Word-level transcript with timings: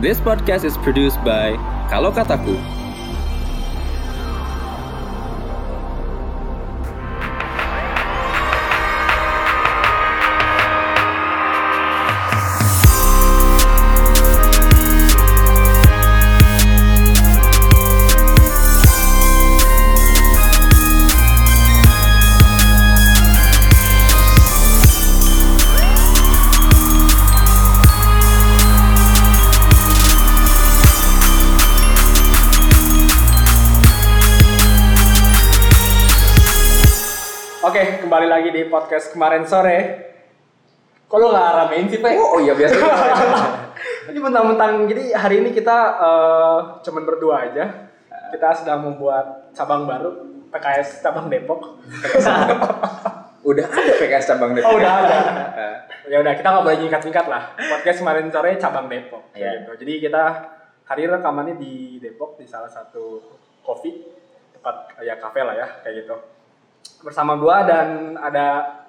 This 0.00 0.18
podcast 0.18 0.64
is 0.64 0.80
produced 0.80 1.20
by 1.20 1.60
Kalau 1.92 2.08
Kataku. 2.08 2.79
Lagi 38.40 38.56
di 38.56 38.72
podcast 38.72 39.12
kemarin 39.12 39.44
sore. 39.44 39.78
Kok 41.04 41.18
lo 41.20 41.28
gak 41.28 41.60
ramein 41.60 41.92
sih, 41.92 42.00
Pak? 42.00 42.16
Oh, 42.16 42.28
oh 42.32 42.40
iya 42.40 42.56
biasa. 42.56 42.72
Ini 44.08 44.16
mentang-mentang, 44.16 44.88
jadi 44.88 45.12
hari 45.12 45.44
ini 45.44 45.52
kita 45.52 45.76
eh, 46.00 46.58
cuman 46.80 47.04
berdua 47.04 47.44
aja. 47.44 47.92
Kita 48.32 48.48
sedang 48.56 48.88
membuat 48.88 49.52
cabang 49.52 49.84
baru, 49.84 50.24
PKS 50.48 51.04
cabang 51.04 51.28
Depok. 51.28 51.84
udah 53.50 53.66
ada 53.68 53.92
PKS 54.00 54.32
cabang 54.32 54.56
Depok. 54.56 54.72
Oh, 54.72 54.80
udah 54.80 54.92
ada. 55.04 55.18
Eh, 55.60 56.16
ya 56.16 56.24
udah, 56.24 56.32
kita 56.32 56.48
nggak 56.48 56.64
boleh 56.64 56.78
nyikat-nyikat 56.80 57.26
lah. 57.28 57.52
Podcast 57.60 58.00
kemarin 58.00 58.32
sore 58.32 58.56
cabang 58.56 58.88
Depok. 58.88 59.36
Iya. 59.36 59.68
gitu. 59.68 59.84
Jadi 59.84 59.92
kita 60.00 60.24
hari 60.88 61.04
rekamannya 61.04 61.60
di 61.60 62.00
Depok 62.00 62.40
di 62.40 62.48
salah 62.48 62.72
satu 62.72 63.20
coffee 63.60 64.00
tempat 64.56 64.96
ya 65.04 65.20
kafe 65.20 65.44
lah 65.44 65.52
ya 65.52 65.68
kayak 65.84 66.08
gitu. 66.08 66.39
Bersama 66.98 67.38
gua 67.38 67.62
dan 67.62 68.18
ada 68.18 68.80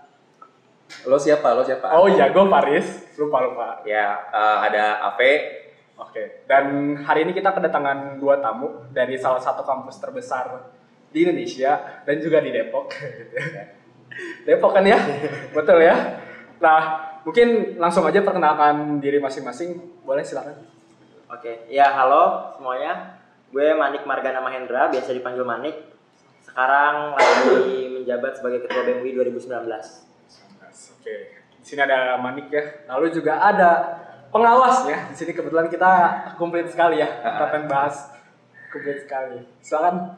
Lo 1.08 1.18
siapa? 1.18 1.56
Lo 1.56 1.64
siapa? 1.64 1.88
oh 1.96 2.08
iya 2.12 2.30
gue 2.30 2.46
Paris 2.52 3.16
lupa 3.16 3.38
lupa 3.42 3.68
Ya, 3.88 4.20
eh, 4.28 4.58
ada 4.70 5.08
Ave. 5.12 5.62
Oke, 6.02 6.44
dan 6.50 6.98
hari 7.06 7.30
ini 7.30 7.32
kita 7.32 7.54
kedatangan 7.54 8.18
dua 8.18 8.42
tamu 8.42 8.90
dari 8.90 9.22
salah 9.22 9.38
satu 9.38 9.62
kampus 9.62 10.02
terbesar 10.02 10.50
di 11.14 11.30
Indonesia 11.30 11.78
dan 12.02 12.18
juga 12.18 12.42
di 12.42 12.50
Depok. 12.50 12.90
Depok 14.50 14.72
kan 14.74 14.82
ya, 14.82 14.98
betul 15.56 15.78
ya. 15.78 15.94
Nah, 16.58 16.82
mungkin 17.22 17.78
langsung 17.78 18.02
aja 18.10 18.18
perkenalkan 18.26 18.98
diri 18.98 19.22
masing-masing. 19.22 20.02
Boleh 20.02 20.26
silakan. 20.26 20.58
Oke, 21.30 21.70
ya 21.70 21.94
halo 21.94 22.58
semuanya. 22.58 23.22
Gue 23.54 23.78
Manik 23.78 24.02
Margana 24.10 24.42
Mahendra, 24.42 24.90
biasa 24.90 25.14
dipanggil 25.14 25.46
Manik. 25.46 25.76
Sekarang 26.42 27.14
lagi 27.14 27.91
menjabat 28.02 28.42
sebagai 28.42 28.66
Ketua 28.66 28.82
BMUI 28.84 29.14
2019. 29.16 30.10
Oke, 31.02 31.16
di 31.62 31.66
sini 31.66 31.82
ada 31.86 32.18
Manik 32.18 32.50
ya. 32.50 32.64
Lalu 32.90 33.14
juga 33.14 33.38
ada 33.38 33.72
pengawas 34.34 34.90
ya. 34.90 35.10
Di 35.10 35.16
sini 35.16 35.32
kebetulan 35.38 35.70
kita 35.70 35.92
komplit 36.36 36.70
sekali 36.70 37.02
ya. 37.02 37.10
Kita 37.22 37.46
pengen 37.54 37.70
bahas 37.70 38.10
komplit 38.74 39.06
sekali. 39.06 39.46
Silakan. 39.62 40.18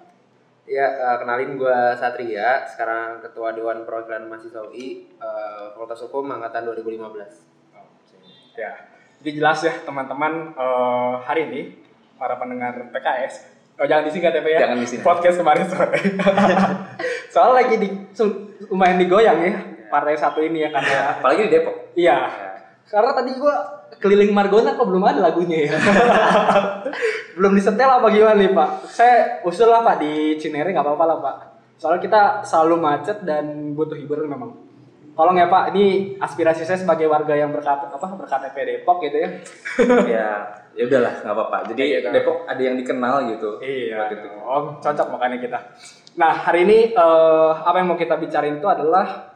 Ya, 0.63 0.87
eh, 0.87 1.17
kenalin 1.19 1.59
gue 1.59 1.79
Satria, 1.99 2.63
sekarang 2.71 3.19
Ketua 3.19 3.51
Dewan 3.51 3.83
Perwakilan 3.83 4.31
Mahasiswa 4.31 4.63
UI, 4.71 5.11
eh, 5.19 5.63
Fakultas 5.75 5.99
Hukum 6.07 6.31
Angkatan 6.31 6.63
2015. 6.71 7.43
Ya, 8.55 8.71
jadi 9.19 9.43
jelas 9.43 9.59
ya 9.59 9.75
teman-teman 9.83 10.55
eh, 10.55 11.13
hari 11.27 11.51
ini 11.51 11.61
para 12.15 12.39
pendengar 12.39 12.79
PKS. 12.95 13.53
Oh 13.81 13.85
jangan 13.89 14.05
disingkat 14.05 14.31
ya 14.37 14.41
Pak 14.45 14.51
ya. 14.53 14.59
Jangan 14.63 14.77
disingkat. 14.85 15.05
Podcast 15.07 15.37
kemarin 15.41 15.65
sore. 15.65 15.99
Soalnya 17.27 17.53
lagi 17.59 17.75
di 17.77 17.87
lumayan 18.67 18.97
digoyang 18.97 19.39
ya 19.39 19.53
partai 19.87 20.17
satu 20.17 20.39
ini 20.39 20.63
ya 20.63 20.69
karena 20.69 20.97
Apalagi 21.19 21.45
di 21.45 21.51
Depok. 21.51 21.75
iya. 21.93 22.17
Karena 22.83 23.13
tadi 23.13 23.31
gua 23.37 23.55
keliling 23.97 24.35
Margona 24.35 24.75
kok 24.75 24.85
belum 24.85 25.01
ada 25.01 25.19
lagunya 25.23 25.65
ya. 25.65 25.71
belum 27.37 27.53
disetel 27.53 27.89
apa 27.89 28.07
gimana 28.09 28.37
nih 28.37 28.51
Pak? 28.51 28.69
Saya 28.85 29.15
usul 29.41 29.69
lah 29.69 29.81
Pak 29.81 30.01
di 30.01 30.35
Cinere 30.37 30.69
nggak 30.69 30.83
apa-apa 30.83 31.05
lah 31.05 31.17
Pak. 31.19 31.35
Soalnya 31.79 32.01
kita 32.01 32.21
selalu 32.43 32.75
macet 32.79 33.17
dan 33.23 33.73
butuh 33.73 33.97
hiburan 33.97 34.29
memang. 34.29 34.51
Tolong 35.13 35.37
ya 35.37 35.45
Pak, 35.45 35.77
ini 35.77 36.17
aspirasi 36.17 36.65
saya 36.65 36.81
sebagai 36.81 37.05
warga 37.05 37.37
yang 37.37 37.53
berkat 37.53 37.85
apa 37.85 38.01
berKTP 38.01 38.55
Depok 38.65 38.97
gitu 38.99 39.17
ya. 39.21 39.29
ya, 40.17 40.27
ya 40.73 40.83
udahlah, 40.89 41.13
nggak 41.21 41.33
apa-apa. 41.37 41.57
Jadi 41.69 41.81
Iya, 41.85 42.09
Depok 42.09 42.49
ada 42.49 42.57
yang 42.57 42.73
dikenal 42.73 43.29
gitu. 43.29 43.61
Iya, 43.61 44.09
Gitu. 44.09 44.25
oh, 44.41 44.73
cocok 44.81 45.07
makanya 45.13 45.37
kita. 45.37 45.59
Nah, 46.13 46.45
hari 46.45 46.69
ini 46.69 46.79
eh, 46.93 47.51
apa 47.57 47.81
yang 47.81 47.89
mau 47.89 47.97
kita 47.97 48.21
bicarain 48.21 48.61
itu 48.61 48.69
adalah 48.69 49.33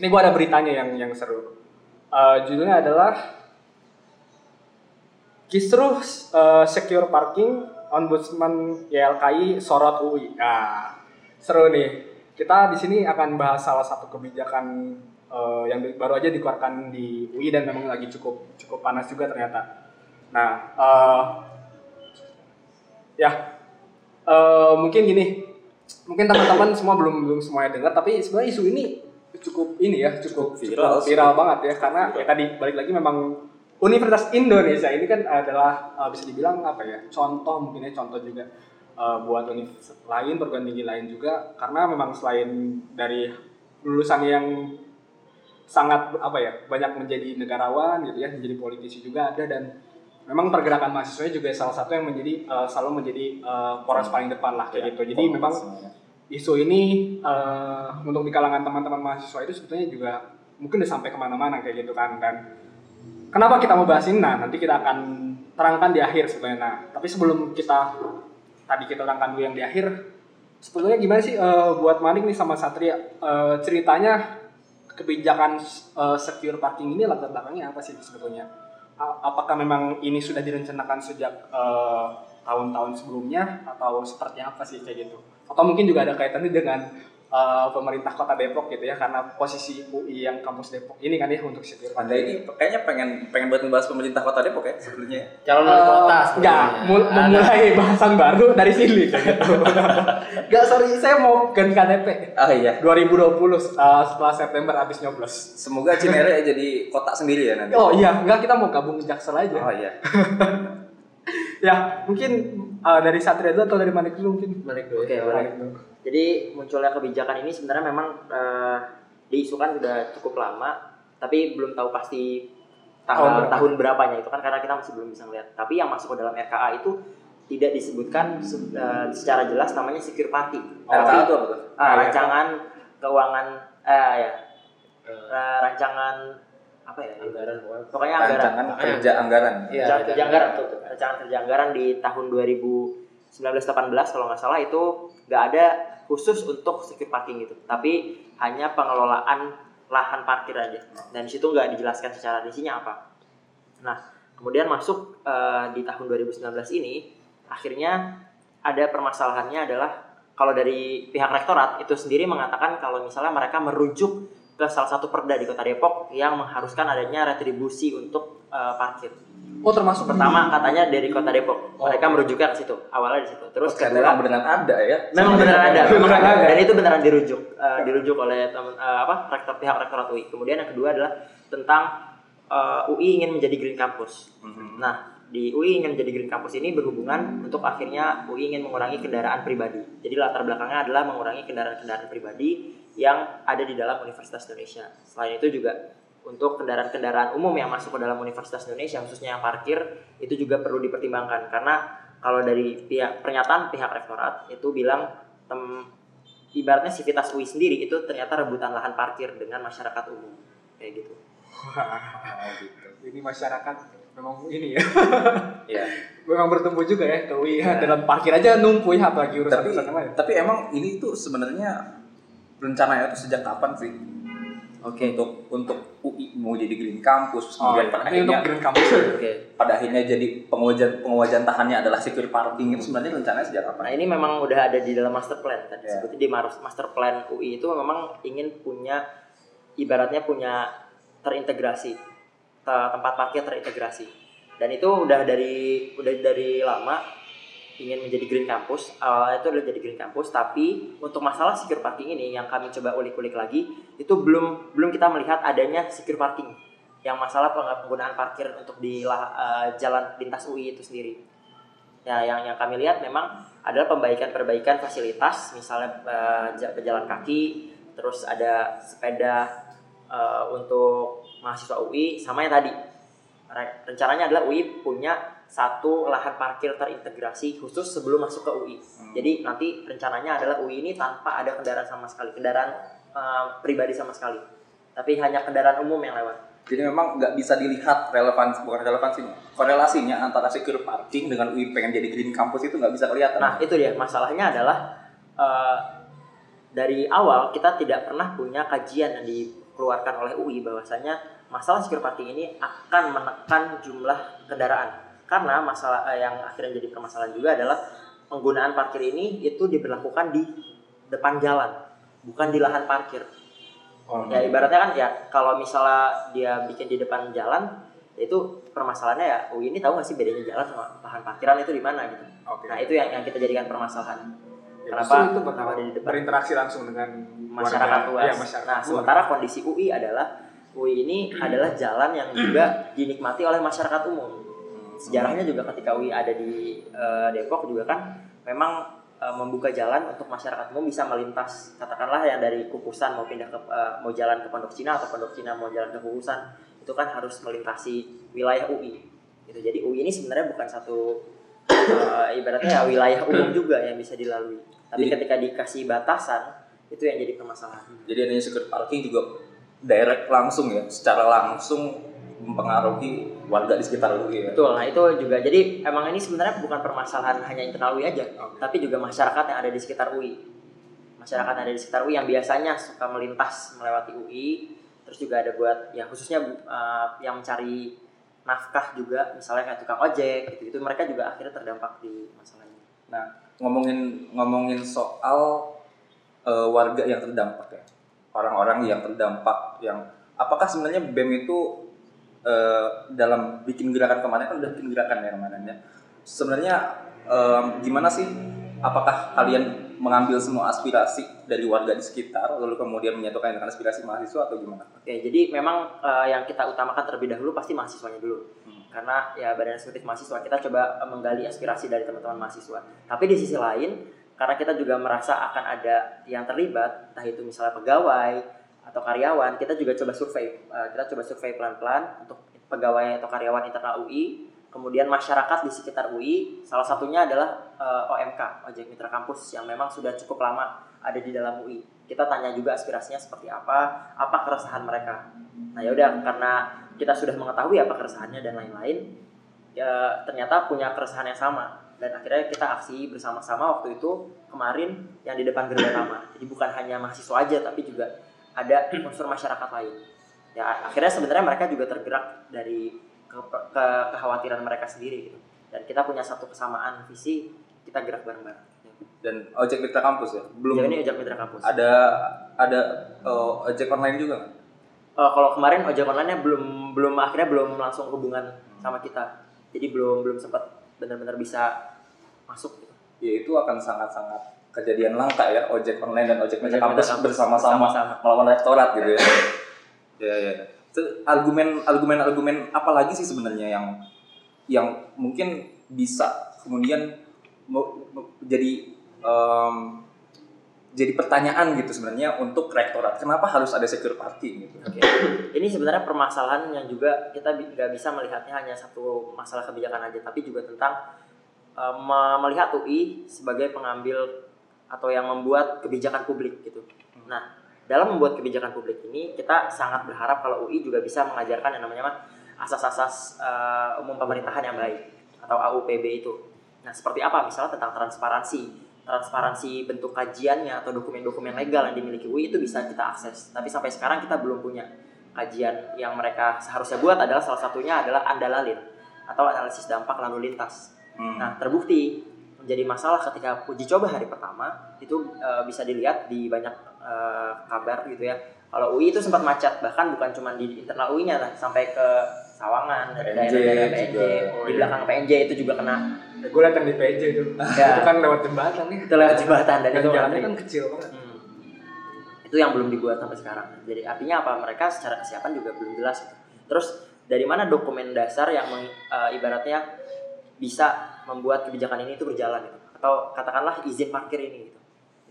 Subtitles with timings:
[0.00, 1.60] ini gua ada beritanya yang yang seru.
[2.08, 3.12] Eh, judulnya adalah
[5.52, 6.00] Kisruh
[6.32, 10.32] eh, Secure Parking Ombudsman YLKI sorot UI.
[10.40, 10.96] Nah,
[11.36, 12.16] seru nih.
[12.34, 14.96] Kita di sini akan bahas salah satu kebijakan
[15.28, 19.92] eh, yang baru aja dikeluarkan di UI dan memang lagi cukup cukup panas juga ternyata.
[20.32, 21.22] Nah, eh,
[23.20, 23.60] ya
[24.24, 25.43] eh, mungkin gini
[26.08, 28.84] mungkin teman-teman semua belum belum semuanya dengar tapi sebenarnya isu ini
[29.40, 31.12] cukup ini ya cukup Viral sih.
[31.12, 33.16] viral banget ya karena ya tadi balik lagi memang
[33.82, 38.46] Universitas Indonesia ini kan adalah eh, bisa dibilang apa ya contoh mungkin ya contoh juga
[38.96, 43.28] eh, buat universitas lain perguruan tinggi lain juga karena memang selain dari
[43.84, 44.46] lulusan yang
[45.64, 49.80] sangat apa ya banyak menjadi negarawan gitu ya menjadi politisi juga ada dan
[50.24, 54.56] memang pergerakan mahasiswa juga salah satu yang menjadi eh, selalu menjadi eh, poros paling depan
[54.56, 55.14] lah kayak gitu.
[55.14, 55.52] Jadi memang
[56.32, 56.82] isu ini
[57.20, 60.12] eh, untuk di kalangan teman-teman mahasiswa itu sebetulnya juga
[60.56, 62.16] mungkin udah sampai ke mana-mana kayak gitu kan.
[62.18, 62.34] Dan
[63.28, 64.18] kenapa kita mau bahas ini?
[64.20, 64.98] Nah nanti kita akan
[65.54, 66.58] terangkan di akhir sebetulnya.
[66.58, 67.94] Nah tapi sebelum kita
[68.64, 69.86] tadi kita terangkan dulu yang di akhir
[70.64, 74.40] sebetulnya gimana sih eh, buat Manik nih sama Satria eh, ceritanya
[74.96, 75.60] kebijakan
[75.92, 78.63] eh, secure parking ini latar belakangnya apa sih sebetulnya
[78.98, 82.06] apakah memang ini sudah direncanakan sejak eh,
[82.44, 85.18] tahun-tahun sebelumnya atau seperti apa sih kayak gitu?
[85.48, 86.80] Atau mungkin juga ada kaitannya dengan
[87.34, 91.42] eh, pemerintah kota Depok gitu ya karena posisi UI yang kampus Depok ini kan ya
[91.42, 95.20] untuk secure Anda ini kayaknya pengen pengen buat ngebahas pemerintah kota Depok ya sebetulnya.
[95.42, 96.86] Calon wali kota enggak, sebenarnya.
[96.86, 97.20] mul- Ada.
[97.26, 99.52] memulai bahasan baru dari sini kayak gitu.
[100.44, 102.06] Enggak, sorry, saya mau ganti KTP.
[102.34, 102.78] Ah iya.
[102.78, 103.58] 2020 uh,
[104.04, 105.32] setelah September habis nyoblos.
[105.56, 107.74] Semoga Cinere jadi kota sendiri ya nanti.
[107.74, 109.58] Oh iya, enggak kita mau gabung Jaksel aja.
[109.58, 109.90] Oh iya.
[111.64, 114.60] Ya, mungkin uh, dari Satria dulu atau dari Manik dulu mungkin.
[114.62, 115.02] Balik dulu.
[115.02, 115.24] Oke, ya.
[115.24, 115.72] Manik dulu.
[116.04, 118.78] Jadi munculnya kebijakan ini sebenarnya memang eh,
[119.26, 120.70] diisukan sudah cukup lama,
[121.16, 122.52] tapi belum tahu pasti
[123.04, 123.52] Tahun berapa.
[123.52, 125.52] tahun berapanya itu kan karena kita masih belum bisa melihat.
[125.52, 127.00] Tapi yang masuk ke dalam RKA itu
[127.46, 130.56] tidak disebutkan se- eh, secara jelas namanya secure party.
[130.84, 131.60] Oh, RKA itu apa tuh?
[131.76, 131.94] Ah, iya.
[132.00, 132.46] rancangan
[133.00, 133.46] keuangan
[133.84, 134.32] eh ya.
[135.04, 136.16] Eh, rancangan
[136.84, 137.14] apa ya?
[137.20, 137.84] Anggaran pokoknya.
[137.90, 138.52] Pokoknya anggaran.
[138.52, 139.54] Rancangan kerja anggaran.
[139.68, 140.66] Iya, Rancangan kerja anggaran, betul.
[140.84, 144.82] Rancangan kerja anggaran di tahun 2019-18 kalau nggak salah itu
[145.26, 145.64] nggak ada
[146.04, 149.56] khusus untuk secure parking gitu, tapi hanya pengelolaan
[149.88, 150.80] lahan parkir aja.
[151.10, 152.94] Dan di situ nggak dijelaskan secara rincinya apa.
[153.80, 153.96] Nah,
[154.36, 156.44] kemudian masuk eh, di tahun 2019
[156.76, 157.08] ini,
[157.48, 158.20] akhirnya
[158.64, 159.90] ada permasalahannya adalah
[160.34, 165.34] kalau dari pihak rektorat itu sendiri mengatakan kalau misalnya mereka merujuk ke salah satu perda
[165.34, 169.10] di kota Depok yang mengharuskan adanya retribusi untuk eh, parkir.
[169.64, 171.88] Oh termasuk Pertama katanya dari kota Depok, Oh.
[171.88, 172.76] mereka merujuknya ke situ.
[172.88, 173.44] Awalnya di situ.
[173.50, 174.98] Terus Terus kedua, memang beneran ada ya.
[175.10, 176.44] memang beneran ada, memang Beneran ada.
[176.46, 180.28] Dan itu beneran dirujuk, eh, dirujuk oleh teman eh, apa rektor pihak rektorat UI.
[180.28, 181.10] Kemudian yang kedua adalah
[181.48, 181.82] tentang
[182.46, 184.36] eh, UI ingin menjadi green campus.
[184.38, 184.78] Mhm.
[184.78, 189.42] Nah, di UI ingin menjadi green campus ini berhubungan untuk akhirnya UI ingin mengurangi kendaraan
[189.42, 189.82] pribadi.
[189.98, 194.86] Jadi latar belakangnya adalah mengurangi kendaraan-kendaraan pribadi yang ada di dalam Universitas Indonesia.
[195.02, 195.74] Selain itu juga
[196.22, 199.82] untuk kendaraan-kendaraan umum yang masuk ke dalam Universitas Indonesia khususnya yang parkir
[200.22, 201.74] itu juga perlu dipertimbangkan karena
[202.22, 205.18] kalau dari pihak pernyataan pihak rektorat itu bilang
[205.50, 205.60] tem,
[206.54, 210.38] ibaratnya sivitas UI sendiri itu ternyata rebutan lahan parkir dengan masyarakat umum
[210.78, 211.12] kayak gitu.
[211.74, 212.88] Wah, gitu.
[213.02, 214.80] Ini masyarakat memang ini ya.
[215.66, 215.84] Iya.
[216.24, 217.76] memang bertumbuh juga ya ke UI ya.
[217.76, 220.10] dalam parkir aja numpuk ya apalagi urusan Tapi urusan lain.
[220.12, 222.00] tapi emang ini tuh sebenarnya
[222.56, 223.92] rencananya tuh sejak kapan sih?
[224.80, 227.92] Oke, untuk untuk UI mau jadi green campus, Oh, kemudian iya.
[227.94, 228.88] pada Ini untuk akhirnya green campus.
[229.16, 229.30] Oke.
[229.54, 233.96] pada akhirnya jadi pengawajan pengawajan tahannya adalah secure parking itu sebenarnya rencananya sejak Nah kapan?
[233.96, 235.96] ini memang udah ada di dalam master plan tadi Ya.
[235.96, 239.00] sebutnya di master plan UI itu memang ingin punya
[239.74, 240.68] ibaratnya punya
[241.20, 242.13] terintegrasi te-
[242.64, 244.08] tempat parkir terintegrasi.
[244.56, 247.02] Dan itu udah dari udah dari lama
[247.78, 248.94] ingin menjadi green campus.
[249.02, 252.94] Awalnya itu udah jadi green campus tapi untuk masalah secure parking ini yang kami coba
[252.94, 253.66] ulik-ulik lagi
[253.98, 256.54] itu belum belum kita melihat adanya secure parking
[257.04, 261.18] yang masalah peng- penggunaan parkir untuk di eh, jalan lintas UI itu sendiri.
[262.04, 268.22] Ya yang yang kami lihat memang adalah perbaikan-perbaikan fasilitas misalnya eh, ja- pejalan kaki terus
[268.22, 269.50] ada sepeda
[270.08, 272.72] eh, untuk mahasiswa UI sama yang tadi.
[273.52, 275.12] Re- rencananya adalah UI punya
[275.44, 278.76] satu lahan parkir terintegrasi khusus sebelum masuk ke UI
[279.14, 282.70] jadi nanti rencananya adalah UI ini tanpa ada kendaraan sama sekali kendaraan
[283.14, 284.42] eh, pribadi sama sekali.
[284.90, 286.66] Tapi hanya kendaraan umum yang lewat.
[286.66, 291.92] Jadi memang nggak bisa dilihat relevansi bukan relevansinya korelasinya antara secure parking dengan UI pengen
[291.92, 293.38] jadi green campus itu nggak bisa kelihatan.
[293.38, 293.94] Nah itu dia.
[293.94, 294.76] Masalahnya adalah
[295.38, 295.78] eh,
[296.74, 301.14] dari awal kita tidak pernah punya kajian yang dikeluarkan oleh UI bahwasanya
[301.48, 304.90] masalah secure parking ini akan menekan jumlah kendaraan
[305.24, 307.78] karena masalah eh, yang akhirnya jadi permasalahan juga adalah
[308.28, 310.42] penggunaan parkir ini itu diberlakukan di
[311.08, 311.70] depan jalan
[312.22, 313.24] bukan di lahan parkir
[314.04, 317.64] Oh, ya ibaratnya kan ya kalau misalnya dia bikin di depan jalan
[318.12, 318.36] ya itu
[318.68, 322.04] permasalahannya ya UI ini tahu nggak sih bedanya jalan sama lahan parkiran itu di mana
[322.12, 322.68] gitu Oke.
[322.68, 324.36] Nah itu yang, yang kita jadikan permasalahan.
[324.84, 326.04] Ya, kenapa- itu kenapa di depan?
[326.04, 327.08] berinteraksi langsung dengan
[327.48, 328.24] Masyarakat luas.
[328.28, 330.43] Iya, masyarakat nah sementara kondisi UI adalah
[330.74, 334.42] UI ini adalah jalan yang juga dinikmati oleh masyarakat umum.
[334.98, 338.82] Sejarahnya juga ketika UI ada di eh, Depok juga kan memang
[339.22, 343.58] eh, membuka jalan untuk masyarakat umum bisa melintas katakanlah yang dari Kukusan mau pindah ke
[343.70, 346.38] eh, mau jalan ke Pondok Cina atau Pondok Cina mau jalan ke Kukusan
[346.82, 347.94] itu kan harus melintasi
[348.34, 349.02] wilayah UI.
[349.46, 349.58] Gitu.
[349.62, 351.22] Jadi UI ini sebenarnya bukan satu
[351.70, 354.58] eh, ibaratnya ya wilayah umum juga yang bisa dilalui.
[354.90, 356.42] Tapi Jadi- ketika dikasih batasan
[356.92, 357.90] itu yang jadi permasalahan.
[358.06, 359.20] Jadi adanya secure parking juga
[359.84, 362.00] direct langsung ya, secara langsung
[362.40, 364.50] mempengaruhi warga di sekitar UI ya.
[364.52, 364.72] Betul.
[364.76, 368.60] Nah itu juga jadi emang ini sebenarnya bukan permasalahan hanya internal UI aja, Oke.
[368.60, 370.40] tapi juga masyarakat yang ada di sekitar UI.
[371.20, 374.48] Masyarakat yang ada di sekitar UI yang biasanya suka melintas melewati UI,
[375.04, 378.00] terus juga ada buat ya khususnya uh, yang mencari
[378.44, 382.80] nafkah juga, misalnya kayak tukang ojek gitu, itu mereka juga akhirnya terdampak di masalah ini.
[383.08, 383.24] Nah,
[383.56, 385.72] ngomongin ngomongin soal
[386.44, 387.82] eh, warga yang terdampak ya,
[388.34, 391.88] orang-orang yang terdampak, yang apakah sebenarnya BEM itu
[392.42, 395.76] eh, dalam bikin gerakan kemarin kan udah bikin gerakan ya kemarinnya.
[396.26, 396.74] Sebenarnya
[397.30, 398.26] eh, gimana sih?
[398.84, 404.44] Apakah kalian mengambil semua aspirasi dari warga di sekitar, lalu kemudian menyatukan dengan aspirasi mahasiswa
[404.44, 404.84] atau gimana?
[405.00, 408.60] Oke, jadi memang uh, yang kita utamakan terlebih dahulu pasti mahasiswanya dulu.
[408.68, 408.84] Hmm.
[408.90, 412.84] Karena ya badan eksekutif mahasiswa kita coba uh, menggali aspirasi dari teman-teman mahasiswa.
[413.08, 417.70] Tapi di sisi lain, karena kita juga merasa akan ada yang terlibat, entah itu misalnya
[417.78, 418.32] pegawai
[418.84, 420.66] atau karyawan, kita juga coba survei.
[420.66, 426.10] Uh, kita coba survei pelan-pelan untuk pegawai atau karyawan internal UI, kemudian masyarakat di sekitar
[426.10, 431.14] UI, salah satunya adalah eh, OMK, Ojek Mitra Kampus yang memang sudah cukup lama ada
[431.22, 431.78] di dalam UI.
[432.10, 435.30] Kita tanya juga aspirasinya seperti apa, apa keresahan mereka.
[435.78, 436.52] Nah ya udah karena
[436.98, 439.14] kita sudah mengetahui apa keresahannya dan lain-lain,
[439.78, 444.10] ya ternyata punya keresahan yang sama dan akhirnya kita aksi bersama-sama waktu itu
[444.50, 444.90] kemarin
[445.22, 446.18] yang di depan gerbang utama.
[446.34, 448.06] Jadi bukan hanya mahasiswa aja tapi juga
[448.52, 449.94] ada unsur masyarakat lain.
[450.54, 452.94] Ya akhirnya sebenarnya mereka juga tergerak dari
[453.26, 453.38] ke,
[453.74, 455.38] ke- kekhawatiran mereka sendiri gitu.
[455.74, 457.50] Dan kita punya satu kesamaan visi,
[457.82, 458.62] kita gerak bareng-bareng.
[459.18, 460.44] Dan ojek mitra kampus ya?
[460.60, 461.60] Belum Jadi ini ojek mitra kampus.
[461.64, 461.90] ada
[462.54, 462.80] ada
[463.24, 464.36] eh, ojek online juga?
[465.14, 469.42] Eh, kalau kemarin ojek online-nya belum belum akhirnya belum langsung hubungan sama kita.
[469.74, 471.92] Jadi belum belum sempat benar-benar bisa
[472.48, 472.94] masuk gitu.
[473.20, 474.40] Ya itu akan sangat-sangat
[474.72, 477.86] kejadian langka ya ojek online dan ojek Ojek kampus bersama-sama
[478.24, 479.20] melawan rektorat gitu ya.
[480.24, 480.52] ya ya.
[480.88, 483.86] Itu argumen argumen argumen apa lagi sih sebenarnya yang
[484.64, 484.86] yang
[485.20, 487.12] mungkin bisa kemudian
[488.44, 488.70] jadi
[489.20, 490.03] em,
[490.94, 495.02] jadi pertanyaan gitu sebenarnya untuk rektorat kenapa harus ada secure parking gitu Oke.
[495.54, 500.46] Ini sebenarnya permasalahan yang juga kita nggak bisa melihatnya hanya satu masalah kebijakan aja, tapi
[500.46, 500.92] juga tentang
[501.74, 504.46] uh, me- melihat UI sebagai pengambil
[504.90, 506.84] atau yang membuat kebijakan publik gitu.
[507.26, 507.54] Nah,
[507.90, 512.28] dalam membuat kebijakan publik ini kita sangat berharap kalau UI juga bisa mengajarkan yang namanya
[512.60, 515.10] asas-asas uh, umum pemerintahan yang baik
[515.42, 516.32] atau AUPB itu.
[516.84, 517.48] Nah, seperti apa?
[517.48, 523.14] Misalnya tentang transparansi, transparansi bentuk kajiannya atau dokumen-dokumen legal yang dimiliki UI itu bisa kita
[523.14, 523.52] akses.
[523.52, 524.88] Tapi sampai sekarang kita belum punya
[525.36, 528.80] kajian yang mereka seharusnya buat adalah salah satunya adalah andalalin
[529.28, 530.96] atau analisis dampak lalu lintas.
[531.20, 531.36] Hmm.
[531.36, 532.24] Nah, terbukti
[532.64, 538.08] menjadi masalah ketika uji coba hari pertama itu eh, bisa dilihat di banyak eh, kabar
[538.08, 538.36] gitu ya.
[538.74, 542.08] Kalau UI itu sempat macet, bahkan bukan cuma di internal UI-nya lah, sampai ke
[542.54, 544.26] Sawangan, PNJ daerah-daerah PNJ, juga.
[544.54, 544.76] Oh, di iya.
[544.78, 545.96] belakang PNJ itu juga kena
[546.44, 547.42] gue liat yang di PJ itu.
[547.56, 547.88] Ya.
[547.96, 548.98] Itu kan lewat jembatan nih.
[549.08, 551.10] itu lewat jembatan dan Dan itu jalannya kan kecil banget.
[551.14, 552.46] Hmm.
[552.48, 553.66] Itu yang belum dibuat sampai sekarang.
[553.88, 554.52] Jadi artinya apa?
[554.60, 556.18] Mereka secara kesiapan juga belum jelas.
[556.68, 556.86] Terus
[557.24, 559.80] dari mana dokumen dasar yang meng- eh, ibaratnya
[560.60, 562.78] bisa membuat kebijakan ini itu berjalan gitu.
[563.00, 564.80] Atau katakanlah izin parkir ini gitu.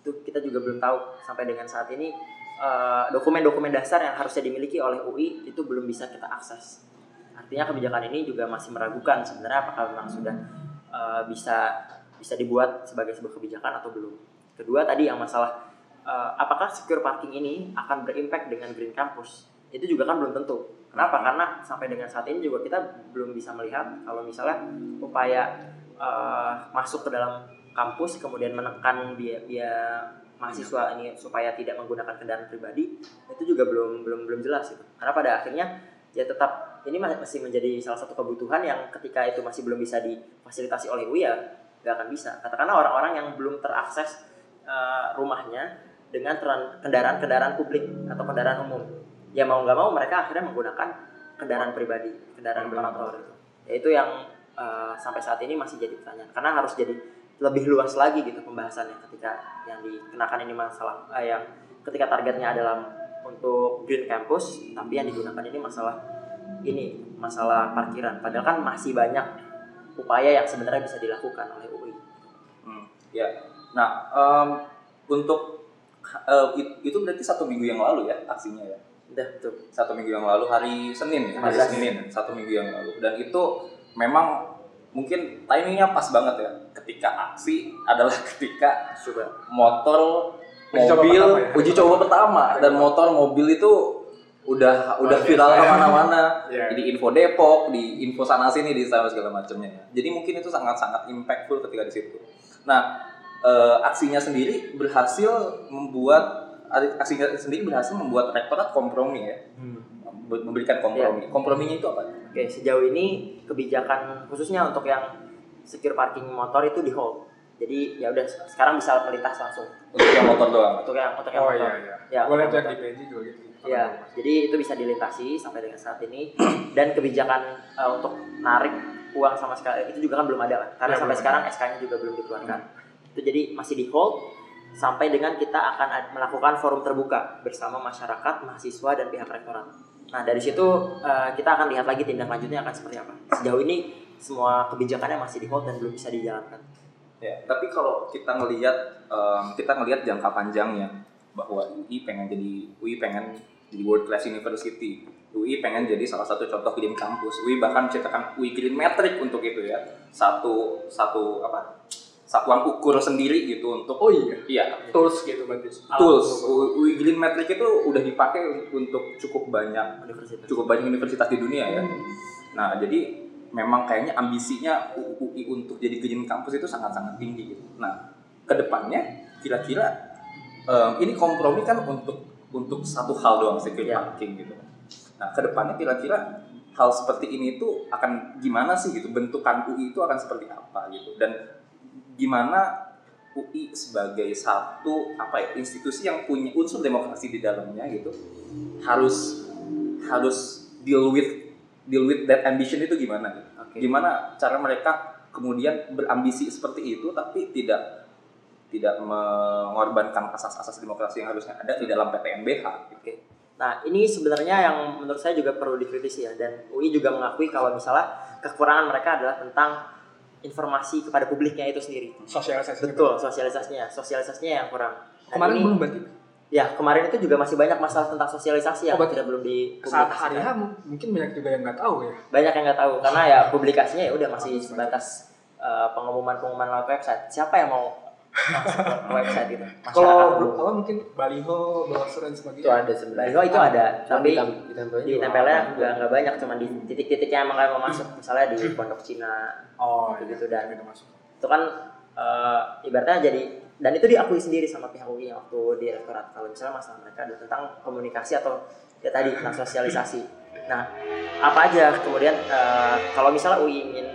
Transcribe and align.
Itu 0.03 0.09
kita 0.25 0.41
juga 0.41 0.65
belum 0.65 0.81
tahu 0.81 0.97
sampai 1.21 1.45
dengan 1.45 1.69
saat 1.69 1.87
ini 1.93 2.09
eh, 2.57 3.05
dokumen-dokumen 3.13 3.69
dasar 3.69 4.01
yang 4.01 4.17
harusnya 4.17 4.41
dimiliki 4.41 4.81
oleh 4.81 5.05
UI 5.05 5.45
itu 5.45 5.61
belum 5.61 5.85
bisa 5.85 6.09
kita 6.09 6.25
akses. 6.25 6.92
Artinya 7.43 7.65
kebijakan 7.69 8.03
ini 8.09 8.23
juga 8.23 8.47
masih 8.47 8.71
meragukan 8.71 9.21
sebenarnya 9.21 9.59
apakah 9.67 9.83
memang 9.91 10.07
sudah 10.07 10.35
eh, 10.89 11.21
bisa 11.27 11.83
bisa 12.17 12.39
dibuat 12.39 12.87
sebagai 12.87 13.11
sebuah 13.11 13.35
kebijakan 13.35 13.83
atau 13.83 13.91
belum. 13.91 14.15
Kedua 14.55 14.87
tadi 14.87 15.11
yang 15.11 15.19
masalah 15.19 15.67
eh, 16.07 16.31
apakah 16.39 16.71
secure 16.71 17.03
parking 17.03 17.35
ini 17.35 17.53
akan 17.75 18.07
berimpact 18.07 18.47
dengan 18.47 18.71
green 18.71 18.95
campus? 18.95 19.51
Itu 19.73 19.83
juga 19.89 20.07
kan 20.07 20.23
belum 20.23 20.31
tentu. 20.31 20.87
Kenapa? 20.93 21.25
Karena 21.25 21.59
sampai 21.65 21.89
dengan 21.89 22.05
saat 22.05 22.29
ini 22.29 22.37
juga 22.39 22.61
kita 22.61 22.77
belum 23.11 23.33
bisa 23.33 23.51
melihat 23.57 24.05
kalau 24.07 24.23
misalnya 24.23 24.63
upaya 25.03 25.51
eh, 25.99 26.53
masuk 26.71 27.05
ke 27.05 27.09
dalam 27.11 27.43
kampus 27.73 28.21
kemudian 28.21 28.53
menekan 28.53 29.17
biaya, 29.17 29.41
biaya 29.49 29.77
mahasiswa 30.37 30.99
ini 30.99 31.15
supaya 31.15 31.55
tidak 31.55 31.79
menggunakan 31.79 32.19
kendaraan 32.19 32.51
pribadi 32.51 32.99
itu 33.31 33.43
juga 33.47 33.63
belum 33.63 34.03
belum 34.03 34.27
belum 34.27 34.39
jelas 34.43 34.69
gitu. 34.75 34.83
Karena 34.99 35.11
pada 35.15 35.29
akhirnya 35.39 35.65
ya 36.13 36.23
tetap 36.29 36.81
ini 36.85 37.01
ma- 37.01 37.17
masih 37.17 37.41
menjadi 37.41 37.81
salah 37.81 37.97
satu 37.97 38.13
kebutuhan 38.13 38.61
yang 38.61 38.87
ketika 38.93 39.25
itu 39.25 39.41
masih 39.41 39.65
belum 39.65 39.81
bisa 39.81 39.97
difasilitasi 39.99 40.87
oleh 40.93 41.09
UI 41.09 41.25
ya 41.25 41.33
nggak 41.83 41.93
akan 41.99 42.07
bisa. 42.07 42.39
Katakanlah 42.39 42.79
orang-orang 42.79 43.11
yang 43.19 43.27
belum 43.35 43.59
terakses 43.59 44.23
eh, 44.63 45.07
rumahnya 45.19 45.83
dengan 46.13 46.37
kendaraan-kendaraan 46.79 47.57
publik 47.59 47.83
atau 48.07 48.23
kendaraan 48.23 48.59
umum. 48.69 48.81
Ya 49.33 49.43
mau 49.43 49.65
nggak 49.65 49.77
mau 49.77 49.89
mereka 49.91 50.23
akhirnya 50.23 50.47
menggunakan 50.47 50.87
kendaraan 51.35 51.73
pribadi, 51.73 52.13
kendaraan 52.37 52.69
bermotor 52.69 53.19
itu. 53.19 53.33
Ya 53.67 53.73
itu 53.75 53.89
yang 53.91 54.09
eh, 54.55 54.93
sampai 54.95 55.19
saat 55.19 55.41
ini 55.43 55.57
masih 55.59 55.81
jadi 55.81 55.97
pertanyaan. 55.99 56.31
Karena 56.31 56.49
harus 56.55 56.77
jadi 56.77 56.95
lebih 57.41 57.67
luas 57.67 57.97
lagi 57.97 58.23
gitu 58.23 58.39
pembahasannya 58.45 59.03
ketika 59.09 59.41
yang 59.67 59.83
dikenakan 59.83 60.39
ini 60.47 60.53
masalah 60.55 61.09
eh, 61.19 61.33
yang 61.33 61.43
ketika 61.83 62.07
targetnya 62.07 62.55
adalah 62.55 63.02
untuk 63.43 63.83
green 63.83 64.07
campus, 64.07 64.63
tapi 64.71 64.95
yang 64.95 65.03
digunakan 65.03 65.43
ini 65.43 65.59
masalah 65.59 65.99
ini 66.63 66.95
masalah 67.19 67.75
parkiran. 67.75 68.23
Padahal 68.23 68.45
kan 68.47 68.57
masih 68.63 68.95
banyak 68.95 69.19
upaya 69.99 70.39
yang 70.39 70.47
sebenarnya 70.47 70.87
bisa 70.87 70.95
dilakukan 70.95 71.51
oleh 71.51 71.67
UI. 71.67 71.91
Hmm, 72.63 72.87
ya. 73.11 73.27
Nah, 73.75 74.07
em, 74.15 74.47
untuk 75.11 75.67
it- 76.55 76.79
itu 76.87 76.97
berarti 77.03 77.19
satu 77.19 77.43
minggu 77.43 77.67
yang 77.67 77.83
lalu 77.83 78.07
ya 78.07 78.15
aksinya 78.31 78.63
ya. 78.63 78.79
Udah 79.11 79.27
tuh. 79.43 79.67
Satu 79.67 79.91
minggu 79.91 80.15
yang 80.15 80.23
lalu 80.23 80.47
hari 80.47 80.95
Senin 80.95 81.35
ya, 81.35 81.43
hari 81.43 81.59
15. 81.59 81.67
Senin 81.75 81.95
satu 82.07 82.31
minggu 82.31 82.53
yang 82.55 82.71
lalu. 82.71 82.95
Dan 83.03 83.19
itu 83.19 83.41
memang 83.99 84.55
mungkin 84.95 85.43
timingnya 85.43 85.91
pas 85.91 86.07
banget 86.15 86.47
ya. 86.47 86.51
Ketika 86.79 87.35
aksi 87.35 87.75
adalah 87.83 88.15
ketika 88.31 88.95
Coba. 89.03 89.27
motor, 89.51 89.99
Uji 90.73 90.89
coba 90.89 91.01
mobil, 91.05 91.21
pertama 91.21 91.37
ya? 91.37 91.47
uji 91.53 91.71
coba 91.71 91.93
pertama 92.01 92.43
dan 92.57 92.71
motor 92.73 93.07
mobil 93.13 93.45
itu 93.47 93.71
udah 94.43 94.99
udah 94.99 95.19
viral 95.23 95.49
ya. 95.53 95.61
ke 95.61 95.63
mana-mana 95.69 96.21
Iya. 96.51 96.73
di 96.73 96.91
info 96.91 97.13
Depok, 97.13 97.71
di 97.71 98.03
info 98.03 98.25
sana 98.25 98.49
sini, 98.49 98.73
di 98.73 98.83
sana 98.83 99.07
segala 99.07 99.31
macamnya. 99.31 99.87
Jadi 99.93 100.09
mungkin 100.09 100.41
itu 100.41 100.49
sangat-sangat 100.49 101.07
impactful 101.07 101.63
ketika 101.63 101.83
di 101.87 101.93
situ. 101.93 102.17
Nah, 102.65 102.99
eh, 103.39 103.77
aksinya 103.85 104.17
sendiri 104.17 104.73
berhasil 104.73 105.29
membuat 105.69 106.43
aksinya 106.73 107.29
sendiri 107.37 107.69
berhasil 107.69 107.93
membuat 107.93 108.33
rektorat 108.33 108.73
kompromi 108.73 109.29
ya, 109.29 109.37
memberikan 110.25 110.81
kompromi. 110.81 111.29
Komprominya 111.29 111.77
itu 111.77 111.85
apa? 111.85 112.01
Oke, 112.33 112.49
sejauh 112.49 112.89
ini 112.89 113.37
kebijakan 113.45 114.25
khususnya 114.25 114.65
untuk 114.65 114.81
yang 114.83 115.05
secure 115.61 115.93
parking 115.93 116.25
motor 116.27 116.65
itu 116.65 116.81
di 116.81 116.89
hold. 116.89 117.29
Jadi 117.61 118.01
ya 118.01 118.09
udah 118.09 118.25
sekarang 118.49 118.81
bisa 118.81 119.05
melintas 119.05 119.37
langsung. 119.37 119.69
Untuk 119.93 120.09
yang 120.09 120.25
motor 120.25 120.49
doang. 120.49 120.75
Untuk 120.81 120.95
yang 120.97 121.13
untuk 121.13 121.31
yang 121.31 121.43
Oh 121.45 121.53
motor. 121.53 121.69
iya 121.69 121.71
iya. 121.77 121.95
Ya, 122.09 122.21
gue 122.25 122.35
liat 122.35 122.49
untuk 122.49 122.65
yang 122.65 122.97
di 122.97 123.05
juga 123.05 123.21
gitu. 123.29 123.41
Ya, 123.63 123.83
jadi 124.11 124.51
itu 124.51 124.55
bisa 124.59 124.75
dilintasi 124.75 125.39
sampai 125.39 125.63
dengan 125.63 125.79
saat 125.79 125.95
ini 126.03 126.35
dan 126.75 126.91
kebijakan 126.91 127.41
eh, 127.77 127.89
untuk 127.93 128.11
narik 128.43 128.73
uang 129.13 129.35
sama 129.37 129.53
sekali 129.55 129.87
itu 129.87 130.03
juga 130.03 130.19
kan 130.19 130.25
belum 130.27 130.41
ada 130.43 130.55
kan. 130.59 130.69
Karena 130.83 130.93
Ya, 130.97 130.99
sampai 130.99 131.15
sekarang 131.15 131.41
SK-nya 131.47 131.77
juga 131.79 131.95
belum 132.01 132.13
dikeluarkan. 132.19 132.59
Itu 133.13 133.19
jadi 133.21 133.41
masih 133.55 133.75
di 133.77 133.85
hold 133.87 134.19
sampai 134.73 135.13
dengan 135.13 135.37
kita 135.37 135.55
akan 135.77 136.17
melakukan 136.17 136.57
forum 136.57 136.81
terbuka 136.81 137.39
bersama 137.45 137.77
masyarakat, 137.77 138.41
mahasiswa 138.43 138.91
dan 138.97 139.07
pihak 139.13 139.29
rektorat. 139.29 139.69
Nah, 140.11 140.21
dari 140.25 140.41
situ 140.41 140.65
eh, 140.99 141.29
kita 141.37 141.49
akan 141.55 141.69
lihat 141.71 141.85
lagi 141.85 142.03
tindak 142.03 142.27
lanjutnya 142.27 142.65
akan 142.65 142.73
seperti 142.73 142.97
apa. 142.99 143.13
Sejauh 143.39 143.61
ini 143.63 143.93
semua 144.19 144.67
kebijakannya 144.67 145.23
masih 145.23 145.39
di 145.39 145.47
hold 145.47 145.69
dan 145.69 145.79
belum 145.79 145.93
bisa 145.93 146.11
dijalankan. 146.11 146.59
Ya, 147.23 147.39
tapi 147.47 147.71
kalau 147.71 148.11
kita 148.11 148.35
ngelihat 148.35 149.07
em, 149.07 149.45
kita 149.55 149.79
ngelihat 149.79 150.03
jangka 150.03 150.27
panjangnya 150.35 150.91
bahwa 151.31 151.63
UI 151.71 152.03
pengen 152.03 152.27
jadi 152.27 152.51
UI 152.83 152.99
pengen 152.99 153.39
jadi 153.71 153.83
world 153.87 154.03
class 154.11 154.27
university 154.27 155.07
UI 155.33 155.59
pengen 155.65 155.89
jadi 155.89 156.05
salah 156.05 156.23
satu 156.29 156.45
contoh 156.45 156.77
green 156.77 156.93
kampus. 156.93 157.41
UI 157.41 157.57
bahkan 157.57 157.89
menciptakan 157.89 158.37
UI 158.37 158.53
Green 158.53 158.77
Metric 158.77 159.17
untuk 159.17 159.41
itu 159.41 159.65
ya. 159.65 159.81
Satu 160.13 160.85
satu 160.87 161.41
apa? 161.41 161.89
Satuan 162.23 162.65
ukur 162.65 162.97
sendiri 162.97 163.45
gitu 163.45 163.81
untuk 163.81 163.97
Oh 163.97 164.09
iya. 164.09 164.37
iya 164.45 164.63
Tools 164.93 165.25
gitu 165.25 165.49
berarti. 165.49 165.69
Tools 165.97 166.45
UI 166.45 167.01
Green 167.01 167.17
Metric 167.17 167.49
itu 167.49 167.67
udah 167.89 168.01
dipakai 168.05 168.69
untuk 168.69 169.17
cukup 169.17 169.49
banyak 169.49 170.05
Universitas. 170.05 170.45
cukup 170.45 170.69
banyak 170.69 170.85
universitas 170.85 171.27
di 171.33 171.37
dunia 171.41 171.65
ya. 171.65 171.81
Nah, 172.53 172.77
jadi 172.77 173.25
memang 173.53 173.85
kayaknya 173.85 174.17
ambisinya 174.17 174.97
UI 174.97 175.45
untuk 175.45 175.77
jadi 175.77 176.01
green 176.01 176.25
kampus 176.25 176.57
itu 176.57 176.65
sangat-sangat 176.65 177.21
tinggi 177.21 177.53
gitu. 177.53 177.63
Nah, 177.77 178.11
ke 178.49 178.53
depannya 178.57 179.29
kira-kira 179.45 180.17
em, 180.65 180.91
ini 181.05 181.13
kompromi 181.13 181.61
kan 181.61 181.85
untuk 181.85 182.49
untuk 182.49 182.81
satu 182.81 183.13
hal 183.13 183.39
doang 183.39 183.61
security 183.61 183.93
Ya. 183.93 184.01
parking 184.01 184.41
gitu. 184.41 184.57
Nah, 185.21 185.29
ke 185.31 185.39
depannya 185.45 185.77
kira-kira 185.77 186.43
hal 186.73 186.89
seperti 186.89 187.29
ini 187.29 187.61
tuh 187.61 187.85
akan 187.93 188.41
gimana 188.41 188.73
sih 188.73 188.89
gitu 188.97 189.13
bentukan 189.13 189.69
UI 189.69 189.93
itu 189.93 190.01
akan 190.01 190.17
seperti 190.17 190.49
apa 190.49 190.89
gitu 190.89 191.13
dan 191.21 191.61
gimana 192.17 192.89
UI 193.37 193.73
sebagai 193.73 194.29
satu 194.33 195.13
apa 195.17 195.37
ya 195.37 195.47
institusi 195.61 196.09
yang 196.09 196.25
punya 196.25 196.49
unsur 196.57 196.81
demokrasi 196.81 197.29
di 197.29 197.37
dalamnya 197.37 197.85
gitu 197.93 198.09
harus 198.81 199.45
harus 200.09 200.69
deal 200.81 201.13
with 201.13 201.42
deal 201.87 202.07
with 202.07 202.23
that 202.29 202.47
ambition 202.47 202.79
itu 202.83 202.95
gimana 202.95 203.31
gitu. 203.35 203.49
Oke. 203.59 203.75
Gimana 203.79 204.35
cara 204.39 204.57
mereka 204.59 204.91
kemudian 205.33 205.91
berambisi 205.93 206.47
seperti 206.47 206.99
itu 206.99 207.09
tapi 207.11 207.49
tidak 207.51 208.05
tidak 208.73 208.97
mengorbankan 209.05 210.33
asas-asas 210.33 210.81
demokrasi 210.81 211.21
yang 211.21 211.29
harusnya 211.29 211.53
ada 211.61 211.77
di 211.77 211.85
dalam 211.85 212.09
gitu. 212.09 212.65
Oke. 212.97 213.13
Nah, 213.53 213.85
ini 213.85 214.09
sebenarnya 214.09 214.65
yang 214.65 214.77
menurut 214.97 215.21
saya 215.21 215.37
juga 215.37 215.53
perlu 215.53 215.77
dikritisi 215.77 216.25
ya 216.25 216.33
dan 216.33 216.65
UI 216.73 216.89
juga 216.89 217.13
mengakui 217.13 217.53
kalau 217.53 217.69
misalnya 217.69 218.09
kekurangan 218.41 218.89
mereka 218.89 219.21
adalah 219.21 219.37
tentang 219.37 219.71
informasi 220.43 221.05
kepada 221.07 221.29
publiknya 221.29 221.69
itu 221.69 221.79
sendiri. 221.79 222.11
sosialisasi. 222.25 222.91
Betul, 222.91 223.15
sosialisasinya, 223.15 223.87
sosialisasinya 223.87 224.53
yang 224.65 224.67
kurang. 224.73 224.93
Dan 225.29 225.37
Kemarin 225.39 225.55
belum 225.63 225.77
berarti. 225.79 225.99
Ya, 226.53 226.69
kemarin 226.77 227.09
itu 227.09 227.17
juga 227.17 227.41
masih 227.41 227.57
banyak 227.57 227.81
masalah 227.81 228.13
tentang 228.13 228.29
sosialisasi 228.29 228.85
yang 228.85 229.01
Oh, 229.01 229.09
tidak 229.09 229.25
belum 229.25 229.41
Saat 229.81 230.13
hari. 230.13 230.37
H 230.37 230.53
mungkin 230.85 231.07
banyak 231.09 231.33
juga 231.33 231.49
yang 231.49 231.65
nggak 231.65 231.81
tahu 231.81 232.05
ya. 232.05 232.13
Banyak 232.29 232.53
yang 232.53 232.65
nggak 232.69 232.77
tahu 232.77 232.93
karena 233.01 233.21
ya 233.25 233.39
publikasinya 233.49 234.03
ya 234.05 234.13
udah 234.13 234.29
masih 234.29 234.61
sebatas 234.61 235.33
uh, 235.57 235.89
pengumuman-pengumuman 235.97 236.69
lewat 236.69 236.85
website. 236.93 237.25
Siapa 237.27 237.57
yang 237.57 237.73
mau 237.73 237.97
masuk 238.29 238.85
ke 238.85 239.11
website 239.11 239.49
itu? 239.49 239.65
Kalau 239.97 240.13
apa 240.37 240.71
mungkin 240.77 240.95
baliho, 241.17 241.89
browser 241.89 242.21
dan 242.21 242.33
Itu 242.33 242.45
sebagainya. 242.45 242.85
ada 242.85 242.93
sebenarnya. 242.93 243.17
Baliho 243.33 243.41
itu 243.43 243.57
ada, 243.57 243.85
tapi 244.05 244.29
di 245.09 245.13
tempelnya 245.17 245.57
nggak 245.73 245.91
nggak 245.97 246.11
banyak, 246.13 246.33
cuma 246.37 246.53
di 246.55 246.67
titik-titik 246.85 247.29
yang 247.29 247.49
emang 247.49 247.57
kayak 247.57 247.71
mau 247.73 247.81
masuk, 247.81 248.05
misalnya 248.13 248.53
di 248.53 248.77
pondok 248.77 249.01
Cina 249.01 249.49
Oh, 249.73 250.13
iya, 250.21 250.29
gitu, 250.29 250.45
dan- 250.45 250.69
itu 250.69 250.85
masuk. 250.85 251.09
itu 251.33 251.47
kan 251.49 251.61
uh, 252.13 252.61
ibaratnya 252.85 253.25
jadi 253.25 253.41
dan 253.83 253.91
itu 253.99 254.07
diakui 254.07 254.39
sendiri 254.39 254.63
sama 254.63 254.87
pihak 254.87 255.03
UI 255.03 255.27
waktu 255.35 255.59
di 255.83 255.91
rektorat 255.91 256.31
kalau 256.31 256.47
misalnya 256.47 256.79
masalah 256.79 257.03
mereka 257.03 257.27
adalah 257.27 257.39
tentang 257.43 257.61
komunikasi 257.83 258.39
atau 258.39 258.63
ya 259.03 259.11
tadi 259.11 259.35
tentang 259.35 259.51
sosialisasi. 259.51 260.21
Nah, 260.71 260.87
apa 261.43 261.59
aja 261.67 261.91
kemudian 261.99 262.31
uh, 262.47 262.95
kalau 263.11 263.35
misalnya 263.35 263.59
UI 263.59 263.91
ingin 263.91 264.07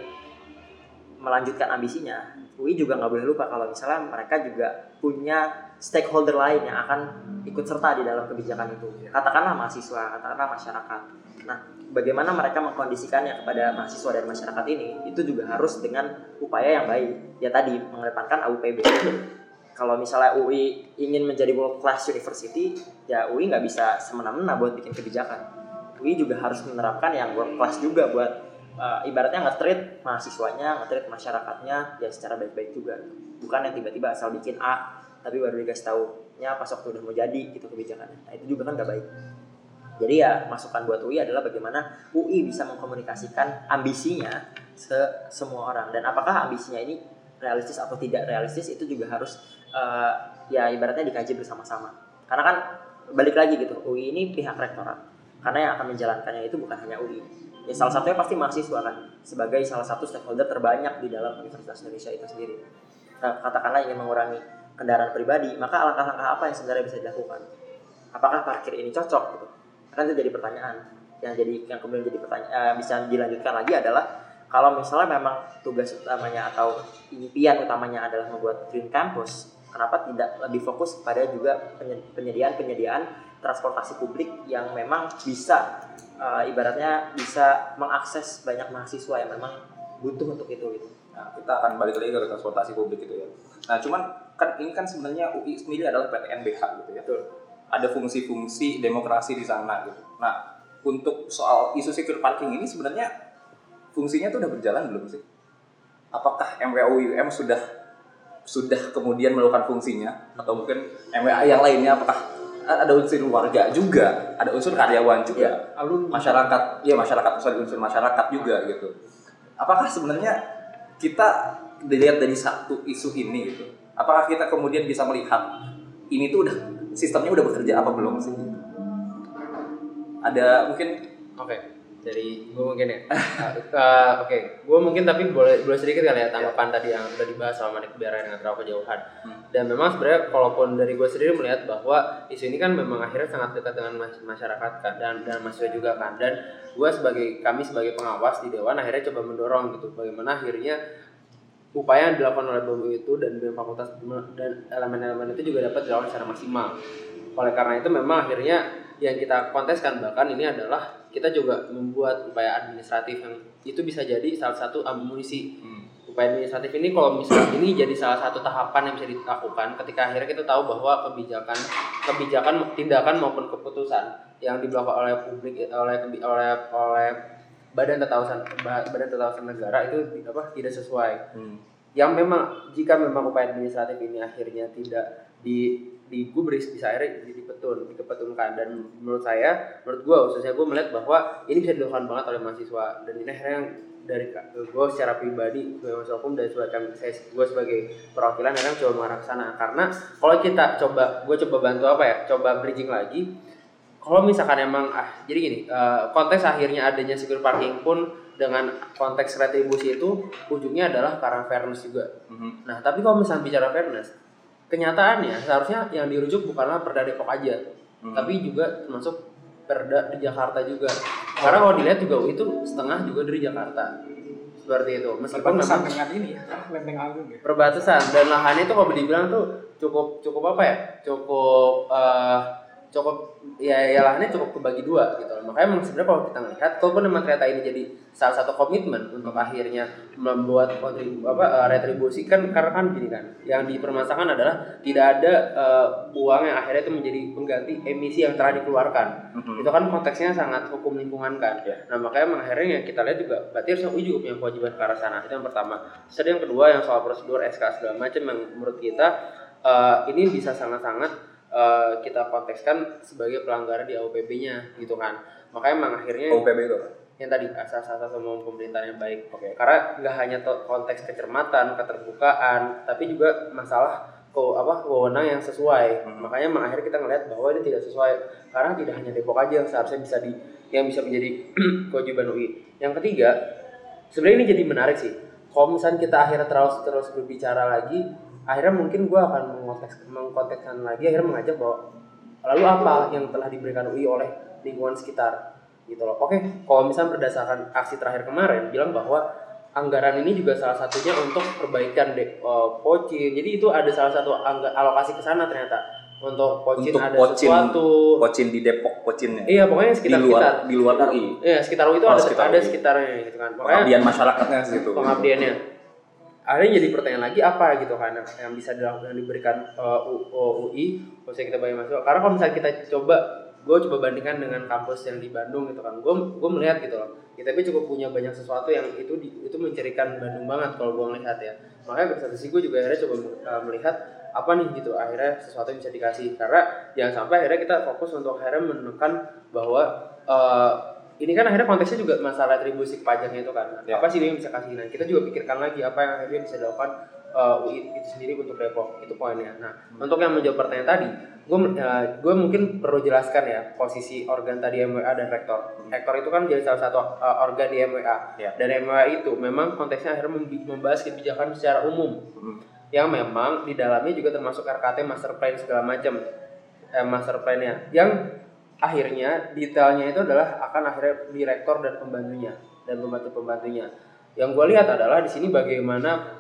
melanjutkan 1.21 1.69
ambisinya, 1.69 2.33
UI 2.57 2.81
juga 2.81 2.97
nggak 2.97 3.13
boleh 3.13 3.27
lupa 3.29 3.45
kalau 3.53 3.69
misalnya 3.69 4.09
mereka 4.09 4.41
juga 4.41 4.89
punya 5.05 5.69
stakeholder 5.77 6.33
lain 6.33 6.65
yang 6.65 6.89
akan 6.89 7.01
ikut 7.45 7.65
serta 7.69 8.01
di 8.01 8.09
dalam 8.09 8.25
kebijakan 8.25 8.73
itu. 8.73 8.89
Katakanlah 9.13 9.53
mahasiswa, 9.53 10.17
katakanlah 10.17 10.49
masyarakat. 10.57 11.01
Nah, 11.45 11.59
bagaimana 11.93 12.33
mereka 12.33 12.65
mengkondisikannya 12.65 13.45
kepada 13.45 13.77
mahasiswa 13.77 14.11
dan 14.17 14.25
masyarakat 14.25 14.65
ini 14.73 14.89
itu 15.13 15.21
juga 15.29 15.45
harus 15.53 15.77
dengan 15.85 16.09
upaya 16.41 16.81
yang 16.81 16.87
baik. 16.89 17.45
Ya 17.45 17.53
tadi 17.53 17.77
mengedepankan 17.77 18.49
AUPB. 18.49 18.79
Kalau 19.79 19.95
misalnya 19.95 20.35
UI 20.35 20.91
ingin 20.99 21.23
menjadi 21.23 21.55
world 21.55 21.79
class 21.79 22.11
university, 22.11 22.75
ya 23.07 23.31
UI 23.31 23.47
nggak 23.47 23.63
bisa 23.63 24.03
semena-mena 24.03 24.59
buat 24.59 24.75
bikin 24.75 24.91
kebijakan. 24.91 25.39
UI 26.03 26.19
juga 26.19 26.35
harus 26.43 26.67
menerapkan 26.67 27.15
yang 27.15 27.39
world 27.39 27.55
class 27.55 27.79
juga 27.79 28.11
buat 28.11 28.31
uh, 28.75 29.07
ibaratnya 29.07 29.47
nge-treat 29.47 30.03
mahasiswanya, 30.03 30.83
nge-treat 30.83 31.07
masyarakatnya 31.07 32.03
ya 32.03 32.11
secara 32.11 32.35
baik-baik 32.43 32.75
juga. 32.75 32.99
Bukan 33.39 33.71
yang 33.71 33.75
tiba-tiba 33.79 34.11
asal 34.11 34.35
bikin 34.35 34.59
A 34.59 34.99
tapi 35.23 35.39
baru 35.39 35.63
dikasih 35.63 35.85
tahu 35.87 36.03
nya 36.43 36.55
pas 36.59 36.71
waktu 36.71 36.99
udah 36.99 37.03
mau 37.03 37.15
jadi 37.15 37.43
gitu 37.55 37.71
kebijakannya. 37.71 38.19
Nah, 38.27 38.33
itu 38.35 38.51
juga 38.51 38.67
kan 38.67 38.75
nggak 38.83 38.89
baik. 38.91 39.05
Jadi 39.99 40.15
ya 40.23 40.47
masukan 40.51 40.87
buat 40.87 41.07
UI 41.07 41.23
adalah 41.23 41.47
bagaimana 41.47 42.11
UI 42.15 42.47
bisa 42.47 42.67
mengkomunikasikan 42.67 43.71
ambisinya 43.71 44.55
ke 44.75 45.31
semua 45.31 45.71
orang 45.75 45.91
dan 45.91 46.07
apakah 46.07 46.47
ambisinya 46.47 46.79
ini 46.79 47.03
realistis 47.43 47.79
atau 47.79 47.99
tidak 47.99 48.27
realistis 48.31 48.71
itu 48.71 48.87
juga 48.87 49.11
harus 49.11 49.58
eh, 49.73 50.13
ya 50.49 50.73
ibaratnya 50.73 51.05
dikaji 51.09 51.37
bersama-sama. 51.39 51.93
Karena 52.29 52.43
kan 52.45 52.57
balik 53.13 53.37
lagi 53.37 53.57
gitu 53.57 53.81
UI 53.89 54.13
ini 54.13 54.37
pihak 54.37 54.57
rektorat 54.57 55.01
karena 55.39 55.59
yang 55.65 55.73
akan 55.79 55.87
menjalankannya 55.95 56.43
itu 56.51 56.57
bukan 56.59 56.77
hanya 56.77 56.99
UI. 56.99 57.23
Ya 57.69 57.75
salah 57.77 57.93
satunya 57.93 58.17
pasti 58.17 58.35
mahasiswa 58.35 58.81
kan 58.81 58.97
sebagai 59.23 59.61
salah 59.63 59.85
satu 59.85 60.09
stakeholder 60.09 60.49
terbanyak 60.49 61.05
di 61.05 61.09
dalam 61.13 61.39
Universitas 61.45 61.85
Indonesia 61.85 62.11
itu 62.11 62.27
sendiri. 62.27 62.55
Nah, 63.21 63.45
katakanlah 63.45 63.85
ingin 63.85 63.99
mengurangi 63.99 64.41
kendaraan 64.79 65.13
pribadi, 65.13 65.53
maka 65.59 65.91
langkah-langkah 65.91 66.29
apa 66.39 66.45
yang 66.49 66.57
sebenarnya 66.57 66.85
bisa 66.87 66.97
dilakukan? 67.03 67.41
Apakah 68.15 68.41
parkir 68.47 68.73
ini 68.79 68.89
cocok 68.89 69.25
gitu? 69.37 69.47
Kan 69.93 70.09
itu 70.09 70.15
jadi 70.17 70.31
pertanyaan. 70.33 70.77
Yang 71.19 71.35
jadi 71.45 71.55
yang 71.75 71.79
kemudian 71.83 72.07
jadi 72.07 72.19
pertanyaan 72.23 72.73
bisa 72.79 72.95
dilanjutkan 73.11 73.53
lagi 73.53 73.73
adalah 73.75 74.05
kalau 74.49 74.81
misalnya 74.81 75.21
memang 75.21 75.37
tugas 75.61 75.93
utamanya 75.93 76.49
atau 76.49 76.81
impian 77.13 77.61
utamanya 77.61 78.09
adalah 78.09 78.33
membuat 78.33 78.73
green 78.73 78.89
campus, 78.89 79.58
kenapa 79.69 80.09
tidak 80.09 80.41
lebih 80.49 80.61
fokus 80.65 81.01
pada 81.05 81.29
juga 81.29 81.77
penye- 81.77 82.05
penyediaan-penyediaan 82.17 83.29
transportasi 83.39 84.03
publik 84.03 84.29
yang 84.51 84.75
memang 84.75 85.07
bisa 85.23 85.87
eh, 86.19 86.51
ibaratnya 86.51 87.15
bisa 87.15 87.79
mengakses 87.79 88.43
banyak 88.43 88.69
mahasiswa 88.75 89.23
yang 89.23 89.31
memang 89.31 89.53
butuh 90.03 90.35
untuk 90.35 90.49
itu 90.51 90.67
gitu. 90.79 90.89
Nah, 91.15 91.35
kita 91.35 91.51
akan 91.51 91.83
balik 91.83 91.99
lagi 91.99 92.15
ke 92.15 92.31
transportasi 92.31 92.73
publik 92.79 93.03
gitu 93.03 93.15
ya. 93.23 93.29
Nah, 93.67 93.77
cuman 93.83 94.01
kan 94.39 94.55
ini 94.63 94.71
kan 94.71 94.87
sebenarnya 94.87 95.35
UI 95.35 95.59
sendiri 95.59 95.91
adalah 95.91 96.07
PTNBH 96.11 96.61
gitu 96.83 96.91
ya. 96.95 97.03
Ada 97.69 97.91
fungsi-fungsi 97.91 98.79
demokrasi 98.79 99.35
di 99.35 99.43
sana 99.43 99.83
gitu. 99.87 99.99
Nah, 100.23 100.63
untuk 100.87 101.27
soal 101.29 101.75
isu 101.75 101.91
secure 101.91 102.23
parking 102.23 102.55
ini 102.55 102.65
sebenarnya 102.65 103.11
fungsinya 103.91 104.31
tuh 104.31 104.39
udah 104.39 104.51
berjalan 104.51 104.83
belum 104.95 105.05
sih? 105.11 105.23
Apakah 106.15 106.57
MWU 106.63 107.13
UM 107.13 107.29
sudah 107.29 107.59
sudah 108.49 108.81
kemudian 108.97 109.37
melakukan 109.37 109.69
fungsinya? 109.69 110.33
Atau 110.41 110.65
mungkin 110.65 110.89
MWA 111.13 111.45
yang 111.45 111.61
lainnya 111.61 112.01
apakah 112.01 112.17
ada 112.65 112.93
unsur 112.97 113.21
warga 113.29 113.69
juga, 113.73 114.37
ada 114.41 114.49
unsur 114.57 114.73
karyawan 114.73 115.25
juga? 115.29 115.77
Alumni. 115.77 116.17
masyarakat 116.17 116.85
ya 116.89 116.97
masyarakat 116.97 117.33
sorry 117.37 117.61
unsur 117.61 117.77
masyarakat 117.77 118.27
juga 118.33 118.65
gitu. 118.65 118.89
Apakah 119.61 119.85
sebenarnya 119.85 120.33
kita 120.97 121.61
dilihat 121.85 122.17
dari 122.17 122.35
satu 122.35 122.83
isu 122.89 123.13
ini 123.15 123.53
gitu 123.53 123.79
apakah 123.99 124.31
kita 124.31 124.47
kemudian 124.47 124.87
bisa 124.87 125.03
melihat 125.03 125.59
ini 126.09 126.31
tuh 126.31 126.47
udah 126.47 126.57
sistemnya 126.95 127.35
udah 127.35 127.45
bekerja 127.51 127.83
apa 127.83 127.91
belum 127.91 128.23
sih? 128.23 128.33
Ada 130.23 130.71
mungkin? 130.71 130.89
Oke, 131.35 131.57
dari 131.99 132.49
gue 132.55 132.65
mungkin 132.65 132.89
ya. 132.89 133.01
Eh, 133.69 134.13
Oke, 134.25 134.39
gue 134.65 134.79
mungkin 134.81 135.05
tapi 135.07 135.29
boleh 135.31 135.63
boleh 135.63 135.79
sedikit 135.79 136.03
kali 136.03 136.25
ya 136.25 136.29
tanggapan 136.33 136.73
tadi 136.73 136.89
yang 136.91 137.05
udah 137.05 137.27
dibahas 137.27 137.55
sama 137.55 137.79
Manik 137.79 137.95
biar 137.95 138.25
dengan 138.25 138.41
terlalu 138.41 138.65
kejauhan. 138.65 139.01
Hmm. 139.23 139.39
Dan 139.55 139.65
memang 139.71 139.95
sebenarnya 139.95 140.33
kalaupun 140.33 140.75
dari 140.75 140.99
gue 140.99 141.09
sendiri 141.09 141.37
melihat 141.37 141.69
bahwa 141.69 142.27
isu 142.33 142.49
ini 142.51 142.59
kan 142.59 142.75
memang 142.75 142.99
akhirnya 143.05 143.29
sangat 143.29 143.61
dekat 143.61 143.79
dengan 143.79 143.95
mas- 144.03 144.25
masyarakat 144.25 144.73
kan 144.83 144.95
dan 144.99 145.15
dan 145.23 145.39
mahasiswa 145.45 145.71
juga 145.71 145.95
kan. 146.01 146.19
Dan 146.19 146.33
gue 146.75 146.91
sebagai 146.91 147.27
kami 147.45 147.63
sebagai 147.63 147.93
pengawas 147.95 148.43
di 148.43 148.49
dewan 148.51 148.79
akhirnya 148.79 149.03
coba 149.13 149.21
mendorong 149.23 149.65
gitu 149.79 149.87
bagaimana 149.95 150.39
akhirnya 150.39 150.75
upaya 151.77 152.11
yang 152.11 152.17
dilakukan 152.17 152.47
oleh 152.49 152.63
BEM 152.65 152.83
itu 153.05 153.13
dan 153.21 153.33
BEM 153.39 153.55
fakultas 153.55 153.89
dan 154.35 154.53
elemen-elemen 154.73 155.37
itu 155.37 155.53
juga 155.53 155.69
dapat 155.69 155.85
dilakukan 155.87 156.09
secara 156.11 156.27
maksimal. 156.27 156.67
Oleh 157.39 157.53
karena 157.55 157.75
itu 157.79 157.89
memang 157.93 158.27
akhirnya 158.27 158.78
yang 158.99 159.15
kita 159.15 159.55
konteskan 159.55 160.03
bahkan 160.03 160.27
ini 160.31 160.47
adalah 160.47 161.07
kita 161.09 161.31
juga 161.31 161.71
membuat 161.71 162.29
upaya 162.29 162.63
administratif 162.63 163.23
yang 163.23 163.35
itu 163.65 163.81
bisa 163.83 164.03
jadi 164.05 164.29
salah 164.35 164.59
satu 164.59 164.83
amunisi. 164.83 165.59
Upaya 166.09 166.35
administratif 166.35 166.75
ini 166.75 166.91
kalau 166.91 167.21
misalnya 167.21 167.55
ini 167.55 167.79
jadi 167.79 167.95
salah 167.95 168.19
satu 168.19 168.43
tahapan 168.43 168.91
yang 168.91 168.95
bisa 168.99 169.07
dilakukan 169.07 169.79
ketika 169.85 170.11
akhirnya 170.11 170.29
kita 170.29 170.43
tahu 170.43 170.67
bahwa 170.67 171.07
kebijakan 171.11 171.59
kebijakan 172.03 172.55
tindakan 172.75 173.23
maupun 173.23 173.47
keputusan 173.47 174.19
yang 174.43 174.59
dilakukan 174.59 175.05
oleh 175.05 175.15
publik 175.27 175.69
oleh 175.71 175.97
oleh 176.23 176.51
oleh 176.75 177.11
badan 177.77 178.01
tata 178.03 178.17
usaha 178.25 178.41
badan 178.67 179.09
tata 179.11 179.27
usaha 179.37 179.45
negara 179.45 179.87
itu 179.87 180.27
apa 180.27 180.51
tidak 180.57 180.73
sesuai. 180.75 181.13
Yang 181.95 182.11
memang 182.19 182.43
jika 182.75 182.99
memang 182.99 183.31
upaya 183.31 183.55
administratif 183.55 184.01
ini 184.03 184.19
akhirnya 184.19 184.71
tidak 184.75 185.31
di 185.43 185.87
di 186.09 186.33
gubris 186.33 186.73
bisa 186.73 186.89
akhirnya 186.89 187.21
jadi 187.25 187.43
petun 187.45 187.85
dikepetunkan 187.93 188.57
dan 188.57 188.69
menurut 189.01 189.21
saya 189.21 189.81
menurut 189.85 190.03
gue 190.05 190.17
khususnya 190.29 190.53
gue 190.57 190.67
melihat 190.67 190.89
bahwa 190.93 191.45
ini 191.47 191.61
bisa 191.61 191.77
dilakukan 191.77 192.09
banget 192.09 192.25
oleh 192.33 192.41
mahasiswa. 192.41 192.87
Dan 193.05 193.15
ini 193.21 193.29
akhirnya 193.29 193.55
yang 193.61 193.69
dari 194.09 194.27
gue 194.57 194.85
secara 194.89 195.21
pribadi 195.21 195.77
gue 195.77 195.89
mahasiswa 195.93 196.17
hukum 196.17 196.33
dan 196.33 196.49
sebagai 196.49 196.97
saya 196.97 197.13
gue 197.13 197.45
sebagai 197.45 197.79
perwakilan 198.17 198.57
akhirnya 198.57 198.81
coba 198.81 198.93
mengarah 198.97 199.19
ke 199.21 199.27
sana. 199.29 199.47
Karena 199.61 199.85
kalau 199.93 200.37
kita 200.41 200.65
coba 200.81 201.05
gue 201.29 201.37
coba 201.47 201.57
bantu 201.61 201.85
apa 201.85 202.05
ya? 202.09 202.17
Coba 202.25 202.49
bridging 202.65 202.89
lagi. 202.89 203.21
Kalau 203.99 204.25
misalkan 204.25 204.65
emang 204.65 204.89
ah 204.97 205.23
jadi 205.29 205.39
gini 205.39 205.59
eh, 205.69 206.03
konteks 206.17 206.41
akhirnya 206.41 206.89
adanya 206.89 207.13
secure 207.13 207.45
parking 207.45 207.85
pun 207.85 208.29
dengan 208.39 208.71
konteks 208.95 209.37
retribusi 209.43 209.99
itu 209.99 210.31
ujungnya 210.47 210.89
adalah 210.89 211.19
karena 211.19 211.43
fairness 211.51 211.91
juga. 211.91 212.07
Mhm. 212.31 212.65
Nah, 212.65 212.79
tapi 212.79 213.03
kalau 213.03 213.19
misalnya 213.19 213.43
bicara 213.43 213.75
fairness, 213.75 214.15
kenyataannya 214.69 215.37
seharusnya 215.43 215.89
yang 215.91 216.07
dirujuk 216.07 216.49
bukanlah 216.49 216.85
Perda 216.85 217.05
Depok 217.05 217.29
aja, 217.29 217.57
Hmm. 217.99 218.15
tapi 218.15 218.39
juga 218.39 218.87
termasuk 218.87 219.27
Perda 219.67 220.15
di 220.15 220.23
Jakarta 220.23 220.63
juga. 220.63 220.87
Karena 221.35 221.59
kalau 221.61 221.75
dilihat 221.77 221.99
juga 221.99 222.25
itu 222.31 222.45
setengah 222.63 223.03
juga 223.05 223.27
dari 223.27 223.43
Jakarta. 223.43 223.85
Seperti 224.55 225.01
itu. 225.01 225.11
Meskipun 225.19 225.55
memang 225.57 225.81
dengan 225.83 226.09
ini 226.13 226.29
ya, 226.37 226.43
Agung 227.01 227.27
ya. 227.33 227.41
perbatasan 227.41 228.01
dan 228.13 228.29
lahannya 228.29 228.69
itu 228.69 228.75
kalau 228.77 228.93
dibilang 228.93 229.33
tuh 229.33 229.45
cukup 229.81 230.21
cukup 230.21 230.55
apa 230.55 230.63
ya? 230.63 230.77
Cukup 231.03 231.89
eh, 231.89 232.39
cukup 232.89 233.37
ya 233.61 233.77
ya 233.85 234.01
lahannya 234.01 234.33
cukup 234.33 234.57
kebagi 234.57 234.83
dua 234.83 235.21
gitu 235.21 235.29
loh. 235.29 235.53
Makanya 235.53 235.85
sebenarnya 235.85 236.09
kalau 236.09 236.21
kita 236.29 236.39
ngelihat 236.41 236.73
kalaupun 236.81 237.03
memang 237.05 237.23
ternyata 237.25 237.45
ini 237.45 237.61
jadi 237.61 237.83
salah 238.19 238.35
satu 238.35 238.57
komitmen 238.59 239.15
untuk 239.15 239.31
akhirnya 239.31 239.87
membuat 240.19 240.75
kontribu 240.83 241.23
apa 241.29 241.45
eh, 241.47 241.67
retribusi 241.77 242.27
kan 242.27 242.51
karena 242.51 242.75
kan 242.75 242.91
gini 242.91 243.07
kan 243.07 243.25
yang 243.47 243.63
dipermasalahkan 243.69 244.35
adalah 244.35 244.55
tidak 244.83 245.05
ada 245.21 245.33
eh, 245.55 245.87
uang 246.17 246.43
yang 246.49 246.57
akhirnya 246.59 246.83
itu 246.83 246.93
menjadi 246.99 247.21
pengganti 247.37 247.73
emisi 247.87 248.27
yang 248.27 248.35
telah 248.35 248.59
dikeluarkan 248.59 249.09
Mhm. 249.39 249.63
itu 249.63 249.71
kan 249.71 249.85
konteksnya 249.87 250.35
sangat 250.35 250.67
hukum 250.73 250.99
lingkungan 250.99 251.39
kan 251.39 251.63
Ya. 251.63 251.79
nah 251.87 252.01
makanya 252.01 252.43
akhirnya 252.43 252.83
yang 252.83 252.85
kita 252.89 253.07
lihat 253.07 253.19
juga 253.23 253.37
berarti 253.55 253.69
harusnya 253.71 253.91
UI 253.95 254.03
juga 254.03 254.19
punya 254.27 254.35
kewajiban 254.41 254.73
ke 254.75 254.83
arah 254.83 254.99
sana 254.99 255.23
itu 255.23 255.33
yang 255.39 255.47
pertama 255.47 255.77
terus 256.11 256.27
yang 256.27 256.43
kedua 256.43 256.65
yang 256.75 256.83
soal 256.83 257.01
prosedur 257.07 257.39
SK 257.39 257.63
segala 257.79 257.95
macam 258.03 258.23
yang 258.27 258.39
menurut 258.59 258.83
kita 258.83 259.07
eh, 259.63 259.97
ini 260.11 260.27
bisa 260.27 260.51
sangat-sangat 260.51 261.38
eh, 261.49 261.93
kita 262.05 262.29
kontekskan 262.29 263.01
sebagai 263.01 263.45
pelanggaran 263.45 263.89
di 263.89 263.97
AUPB-nya 263.97 264.77
gitu 264.79 264.95
kan 264.97 265.19
makanya 265.53 265.75
emang 265.81 265.93
akhirnya 266.05 266.29
OPB 266.37 266.59
itu 266.69 266.77
apa? 266.77 266.89
yang 267.19 267.31
tadi 267.35 267.51
asas-asas 267.51 268.15
umum 268.15 268.47
pemerintahan 268.47 268.95
yang 268.95 269.01
baik 269.03 269.27
Oke. 269.35 269.59
karena 269.59 269.99
nggak 269.99 270.15
hanya 270.23 270.39
konteks 270.47 271.03
kecermatan 271.03 271.75
keterbukaan 271.75 272.87
tapi 272.87 273.11
juga 273.11 273.51
masalah 273.51 274.07
ko 274.31 274.55
apa 274.55 274.87
wewenang 274.87 275.27
yang 275.27 275.43
sesuai 275.43 276.07
Hmm. 276.07 276.23
makanya 276.23 276.47
emang 276.47 276.63
akhirnya 276.71 276.87
kita 276.95 276.99
ngelihat 277.03 277.23
bahwa 277.27 277.49
ini 277.59 277.63
tidak 277.67 277.83
sesuai 277.83 278.13
karena 278.55 278.71
tidak 278.79 278.95
hanya 279.03 279.11
Depok 279.11 279.35
aja 279.41 279.55
yang 279.59 279.67
seharusnya 279.67 279.99
bisa 279.99 280.17
di 280.23 280.31
yang 280.71 280.85
bisa 280.87 281.01
menjadi 281.03 281.29
kewajiban 281.91 282.31
UI 282.31 282.47
yang 282.79 282.95
ketiga 282.95 283.35
sebenarnya 284.15 284.37
ini 284.39 284.47
jadi 284.47 284.63
menarik 284.69 284.97
sih 285.01 285.13
kalau 285.51 285.75
misalnya 285.75 285.99
kita 285.99 286.17
akhirnya 286.29 286.47
terus 286.47 286.75
terus 286.87 287.07
berbicara 287.17 287.67
lagi 287.67 288.05
akhirnya 288.49 288.75
mungkin 288.75 289.01
gue 289.07 289.21
akan 289.21 289.43
mengonteks 289.55 290.09
mengkontekskan 290.09 290.81
lagi 290.81 291.05
akhirnya 291.05 291.27
mengajak 291.27 291.55
bahwa 291.55 291.77
lalu 292.41 292.65
apa 292.65 292.93
yang 293.11 293.29
telah 293.29 293.47
diberikan 293.47 293.85
UI 293.87 294.05
oleh 294.05 294.29
lingkungan 294.63 294.93
sekitar 294.93 295.53
gitu 295.85 296.01
loh 296.03 296.17
oke 296.17 296.37
kalau 296.65 296.83
misalnya 296.85 297.15
berdasarkan 297.15 297.69
aksi 297.71 297.97
terakhir 297.97 298.25
kemarin 298.25 298.69
bilang 298.69 298.91
bahwa 298.91 299.21
anggaran 299.71 300.19
ini 300.19 300.33
juga 300.35 300.53
salah 300.53 300.75
satunya 300.75 301.13
untuk 301.15 301.45
perbaikan 301.55 302.13
de, 302.13 302.41
eh, 302.41 302.69
pocin 302.81 303.31
jadi 303.31 303.51
itu 303.53 303.69
ada 303.69 303.89
salah 303.89 304.11
satu 304.11 304.33
angga, 304.35 304.73
alokasi 304.73 305.13
ke 305.13 305.21
sana 305.21 305.45
ternyata 305.45 305.77
untuk 306.19 306.67
pocin 306.67 306.91
Untuk 306.91 306.99
ada 307.01 307.15
pocin. 307.15 307.47
sesuatu 307.47 307.87
Pocin 308.19 308.49
di 308.51 308.59
Depok, 308.59 309.07
pocinnya. 309.07 309.47
iya 309.47 309.71
pokoknya 309.71 309.95
di 309.95 309.99
sekitar 310.03 310.19
luar 310.19 310.41
sekitar 310.43 310.55
di 310.59 310.75
luar 310.75 310.95
UI. 311.07 311.25
Iya 311.39 311.59
sekitar 311.63 311.85
UI 311.87 311.97
itu 311.97 312.07
Oh, 312.07 312.11
ada 312.11 312.19
sekitar 312.19 312.45
ada 312.45 312.59
UI. 312.59 312.67
sekitarnya 312.67 313.09
gitu 313.23 313.37
kan 313.39 313.51
makanya 313.53 313.67
Pengabdian 313.71 314.03
masyarakatnya 314.03 314.59
situ. 314.67 314.91
pengabdiannya 314.91 315.53
akhirnya 316.49 316.81
jadi 316.81 316.89
pertanyaan 316.97 317.25
lagi 317.29 317.41
apa 317.45 317.67
gitu 317.85 317.95
kan 318.01 318.17
yang- 318.17 318.33
yang 318.41 318.53
bisa 318.57 318.73
dilakukan 318.73 319.13
diberikan 319.13 319.57
uh, 319.77 320.09
UI 320.65 321.05
khususnya 321.29 321.53
kita 321.53 321.59
bagi 321.61 321.77
mahasiswa. 321.77 322.01
Karena 322.01 322.19
kalau 322.25 322.33
misalnya 322.41 322.55
kita 322.57 322.71
coba 322.89 323.17
gue 323.69 323.77
coba 323.85 323.97
bandingkan 324.09 324.41
dengan 324.41 324.65
kampus 324.65 325.13
yang 325.13 325.21
di 325.21 325.29
Bandung 325.29 325.69
gitu 325.69 325.85
kan 325.85 326.01
gue 326.01 326.15
gue 326.41 326.51
melihat 326.57 326.81
gitu 326.81 326.97
loh. 326.97 327.21
ITB 327.37 327.69
cukup 327.69 327.85
punya 327.87 328.09
banyak 328.09 328.33
sesuatu 328.33 328.73
yang 328.73 328.89
itu 328.97 329.13
di, 329.21 329.29
itu 329.45 329.55
mencirikan 329.61 330.17
Bandung 330.17 330.49
banget 330.49 330.81
kalau 330.81 330.97
gue 330.97 331.07
melihat 331.13 331.37
ya. 331.37 331.53
Makanya 331.85 332.17
dari 332.17 332.21
satu 332.25 332.35
sisi 332.35 332.49
gue 332.49 332.65
juga 332.65 332.81
akhirnya 332.81 333.01
coba 333.05 333.15
uh, 333.45 333.63
melihat 333.69 333.95
apa 334.29 334.51
nih 334.57 334.67
gitu 334.73 334.93
akhirnya 334.97 335.37
sesuatu 335.45 335.69
yang 335.69 335.79
bisa 335.85 335.93
dikasih. 335.93 336.27
Karena 336.41 336.61
jangan 336.97 337.13
sampai 337.13 337.45
akhirnya 337.45 337.61
kita 337.61 337.77
fokus 337.93 338.11
untuk 338.17 338.41
akhirnya 338.41 338.73
menekan 338.73 339.13
bahwa 339.53 339.83
uh, 340.25 340.98
ini 341.19 341.33
kan 341.35 341.45
akhirnya 341.51 341.67
konteksnya 341.67 341.99
juga 341.99 342.15
masalah 342.23 342.63
retribusi 342.63 343.03
pajaknya 343.03 343.43
itu 343.43 343.51
kan. 343.51 343.83
Ya. 343.85 343.99
apa 343.99 344.07
sih 344.07 344.23
yang 344.23 344.39
bisa 344.39 344.55
kasih? 344.55 344.79
Nah 344.79 344.87
kita 344.87 345.03
juga 345.03 345.27
pikirkan 345.27 345.59
lagi 345.59 345.83
apa 345.83 345.99
yang 345.99 346.13
akhirnya 346.23 346.41
bisa 346.47 346.57
dilakukan 346.63 346.91
uh, 347.35 347.67
UI 347.67 347.91
itu 347.91 348.09
sendiri 348.15 348.33
untuk 348.39 348.55
Depok 348.55 349.03
itu 349.03 349.15
poinnya. 349.19 349.59
Nah 349.59 349.73
untuk 349.99 350.23
yang 350.23 350.33
menjawab 350.39 350.67
pertanyaan 350.67 350.89
tadi 350.89 351.09
gue 351.49 351.59
gue 352.21 352.35
mungkin 352.37 352.63
perlu 352.77 353.01
jelaskan 353.01 353.49
ya 353.49 353.61
posisi 353.81 354.29
organ 354.29 354.61
tadi 354.63 354.85
MWA 354.85 355.13
dan 355.17 355.27
rektor. 355.33 355.81
Rektor 355.89 356.15
itu 356.21 356.29
kan 356.29 356.47
jadi 356.47 356.63
salah 356.63 356.81
satu 356.87 356.99
uh, 357.19 357.45
organ 357.49 357.69
di 357.73 357.79
MWA 357.83 358.39
Ya. 358.39 358.55
dan 358.55 358.69
MWA 358.85 359.09
itu 359.09 359.33
memang 359.35 359.75
konteksnya 359.75 360.15
akhirnya 360.15 360.45
membahas 360.45 361.03
kebijakan 361.03 361.57
secara 361.57 361.89
umum. 361.89 362.21
Mhm. 362.39 362.79
yang 362.89 363.13
memang 363.13 363.69
di 363.69 363.77
dalamnya 363.77 364.17
juga 364.17 364.33
termasuk 364.33 364.65
RKT 364.65 365.05
master 365.05 365.37
plan 365.37 365.53
segala 365.61 365.85
macam. 365.85 366.25
Eh, 366.89 367.05
master 367.05 367.45
plan-nya. 367.45 367.93
Yang 367.93 368.41
akhirnya 368.79 369.53
detailnya 369.59 370.15
itu 370.15 370.21
adalah 370.23 370.63
akan 370.71 370.83
akhirnya 370.95 371.15
direktor 371.35 371.83
dan 371.83 371.99
pembantunya 371.99 372.53
dan 372.87 372.97
pembantu 373.03 373.29
pembantunya 373.35 373.91
yang 374.39 374.55
gue 374.55 374.67
lihat 374.71 374.87
adalah 374.87 375.19
di 375.19 375.31
sini 375.31 375.51
bagaimana 375.51 376.39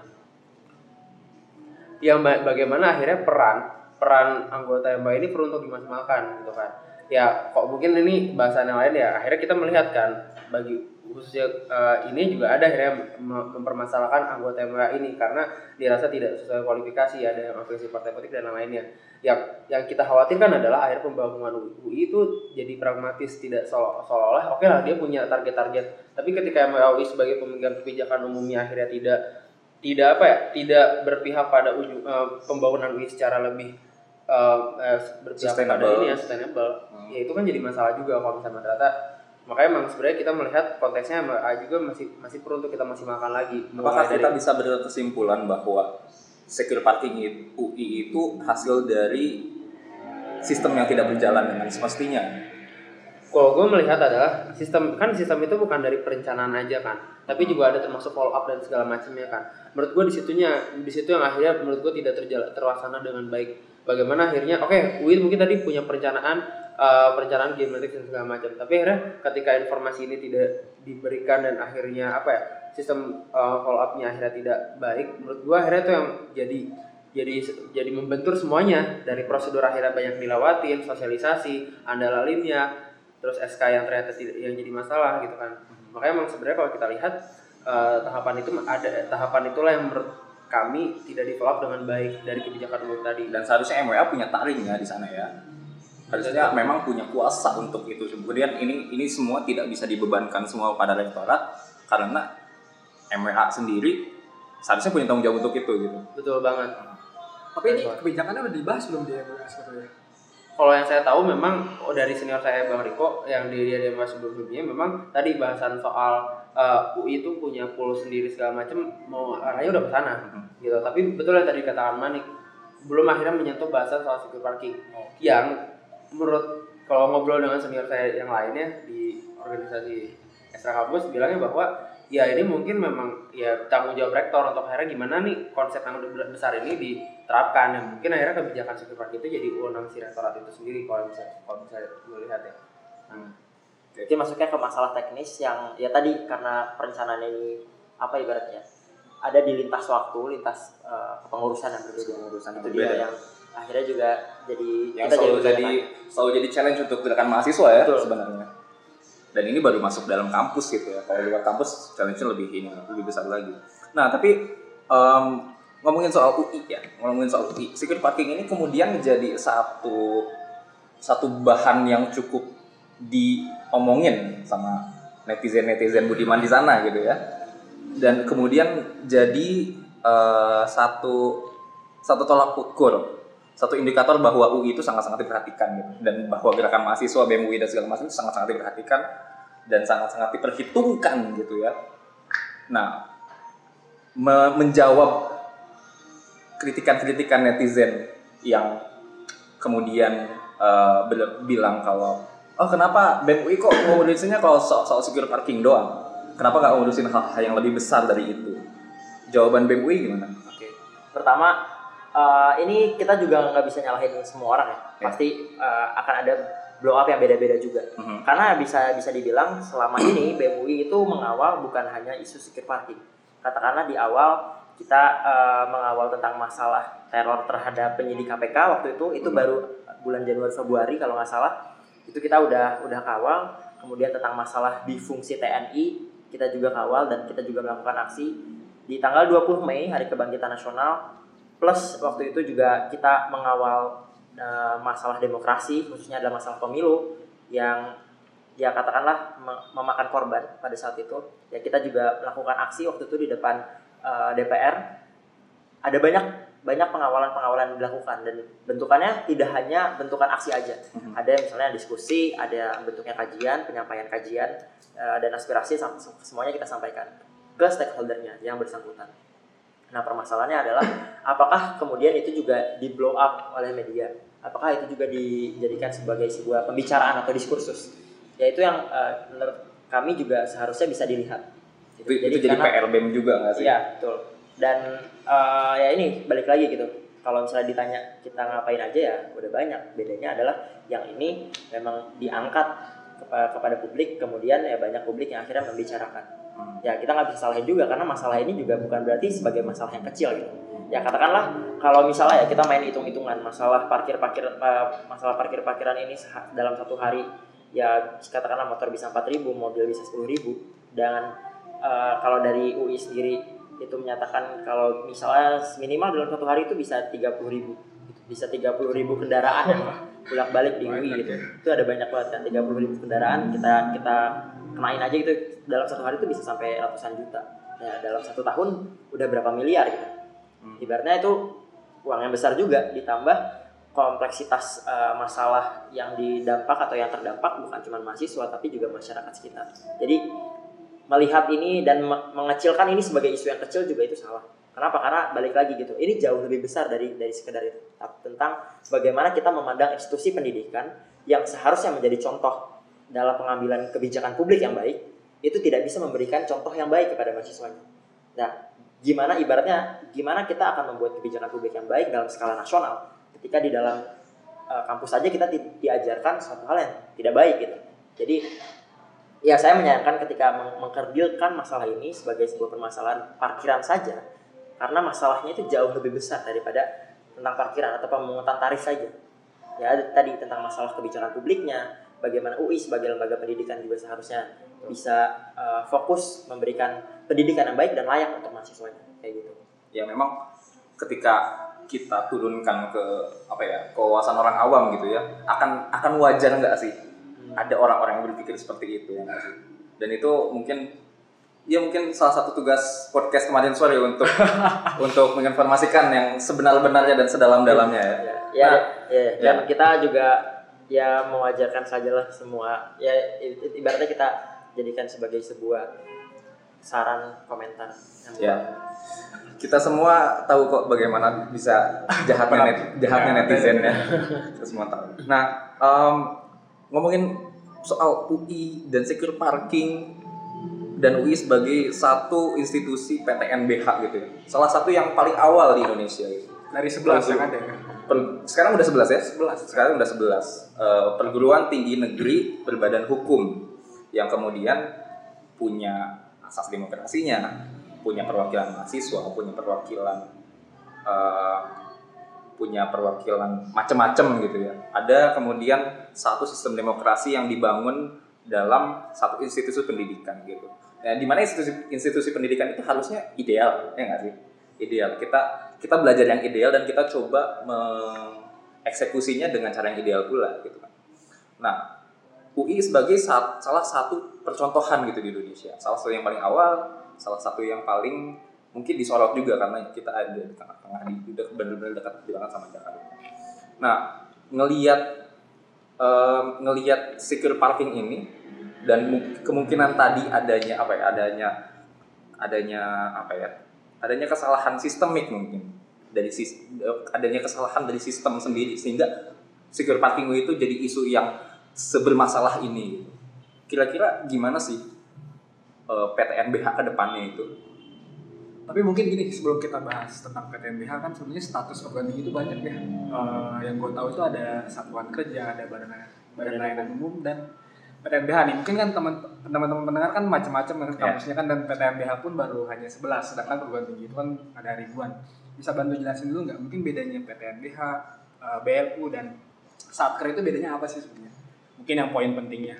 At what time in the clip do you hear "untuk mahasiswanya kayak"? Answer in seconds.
388.35-389.42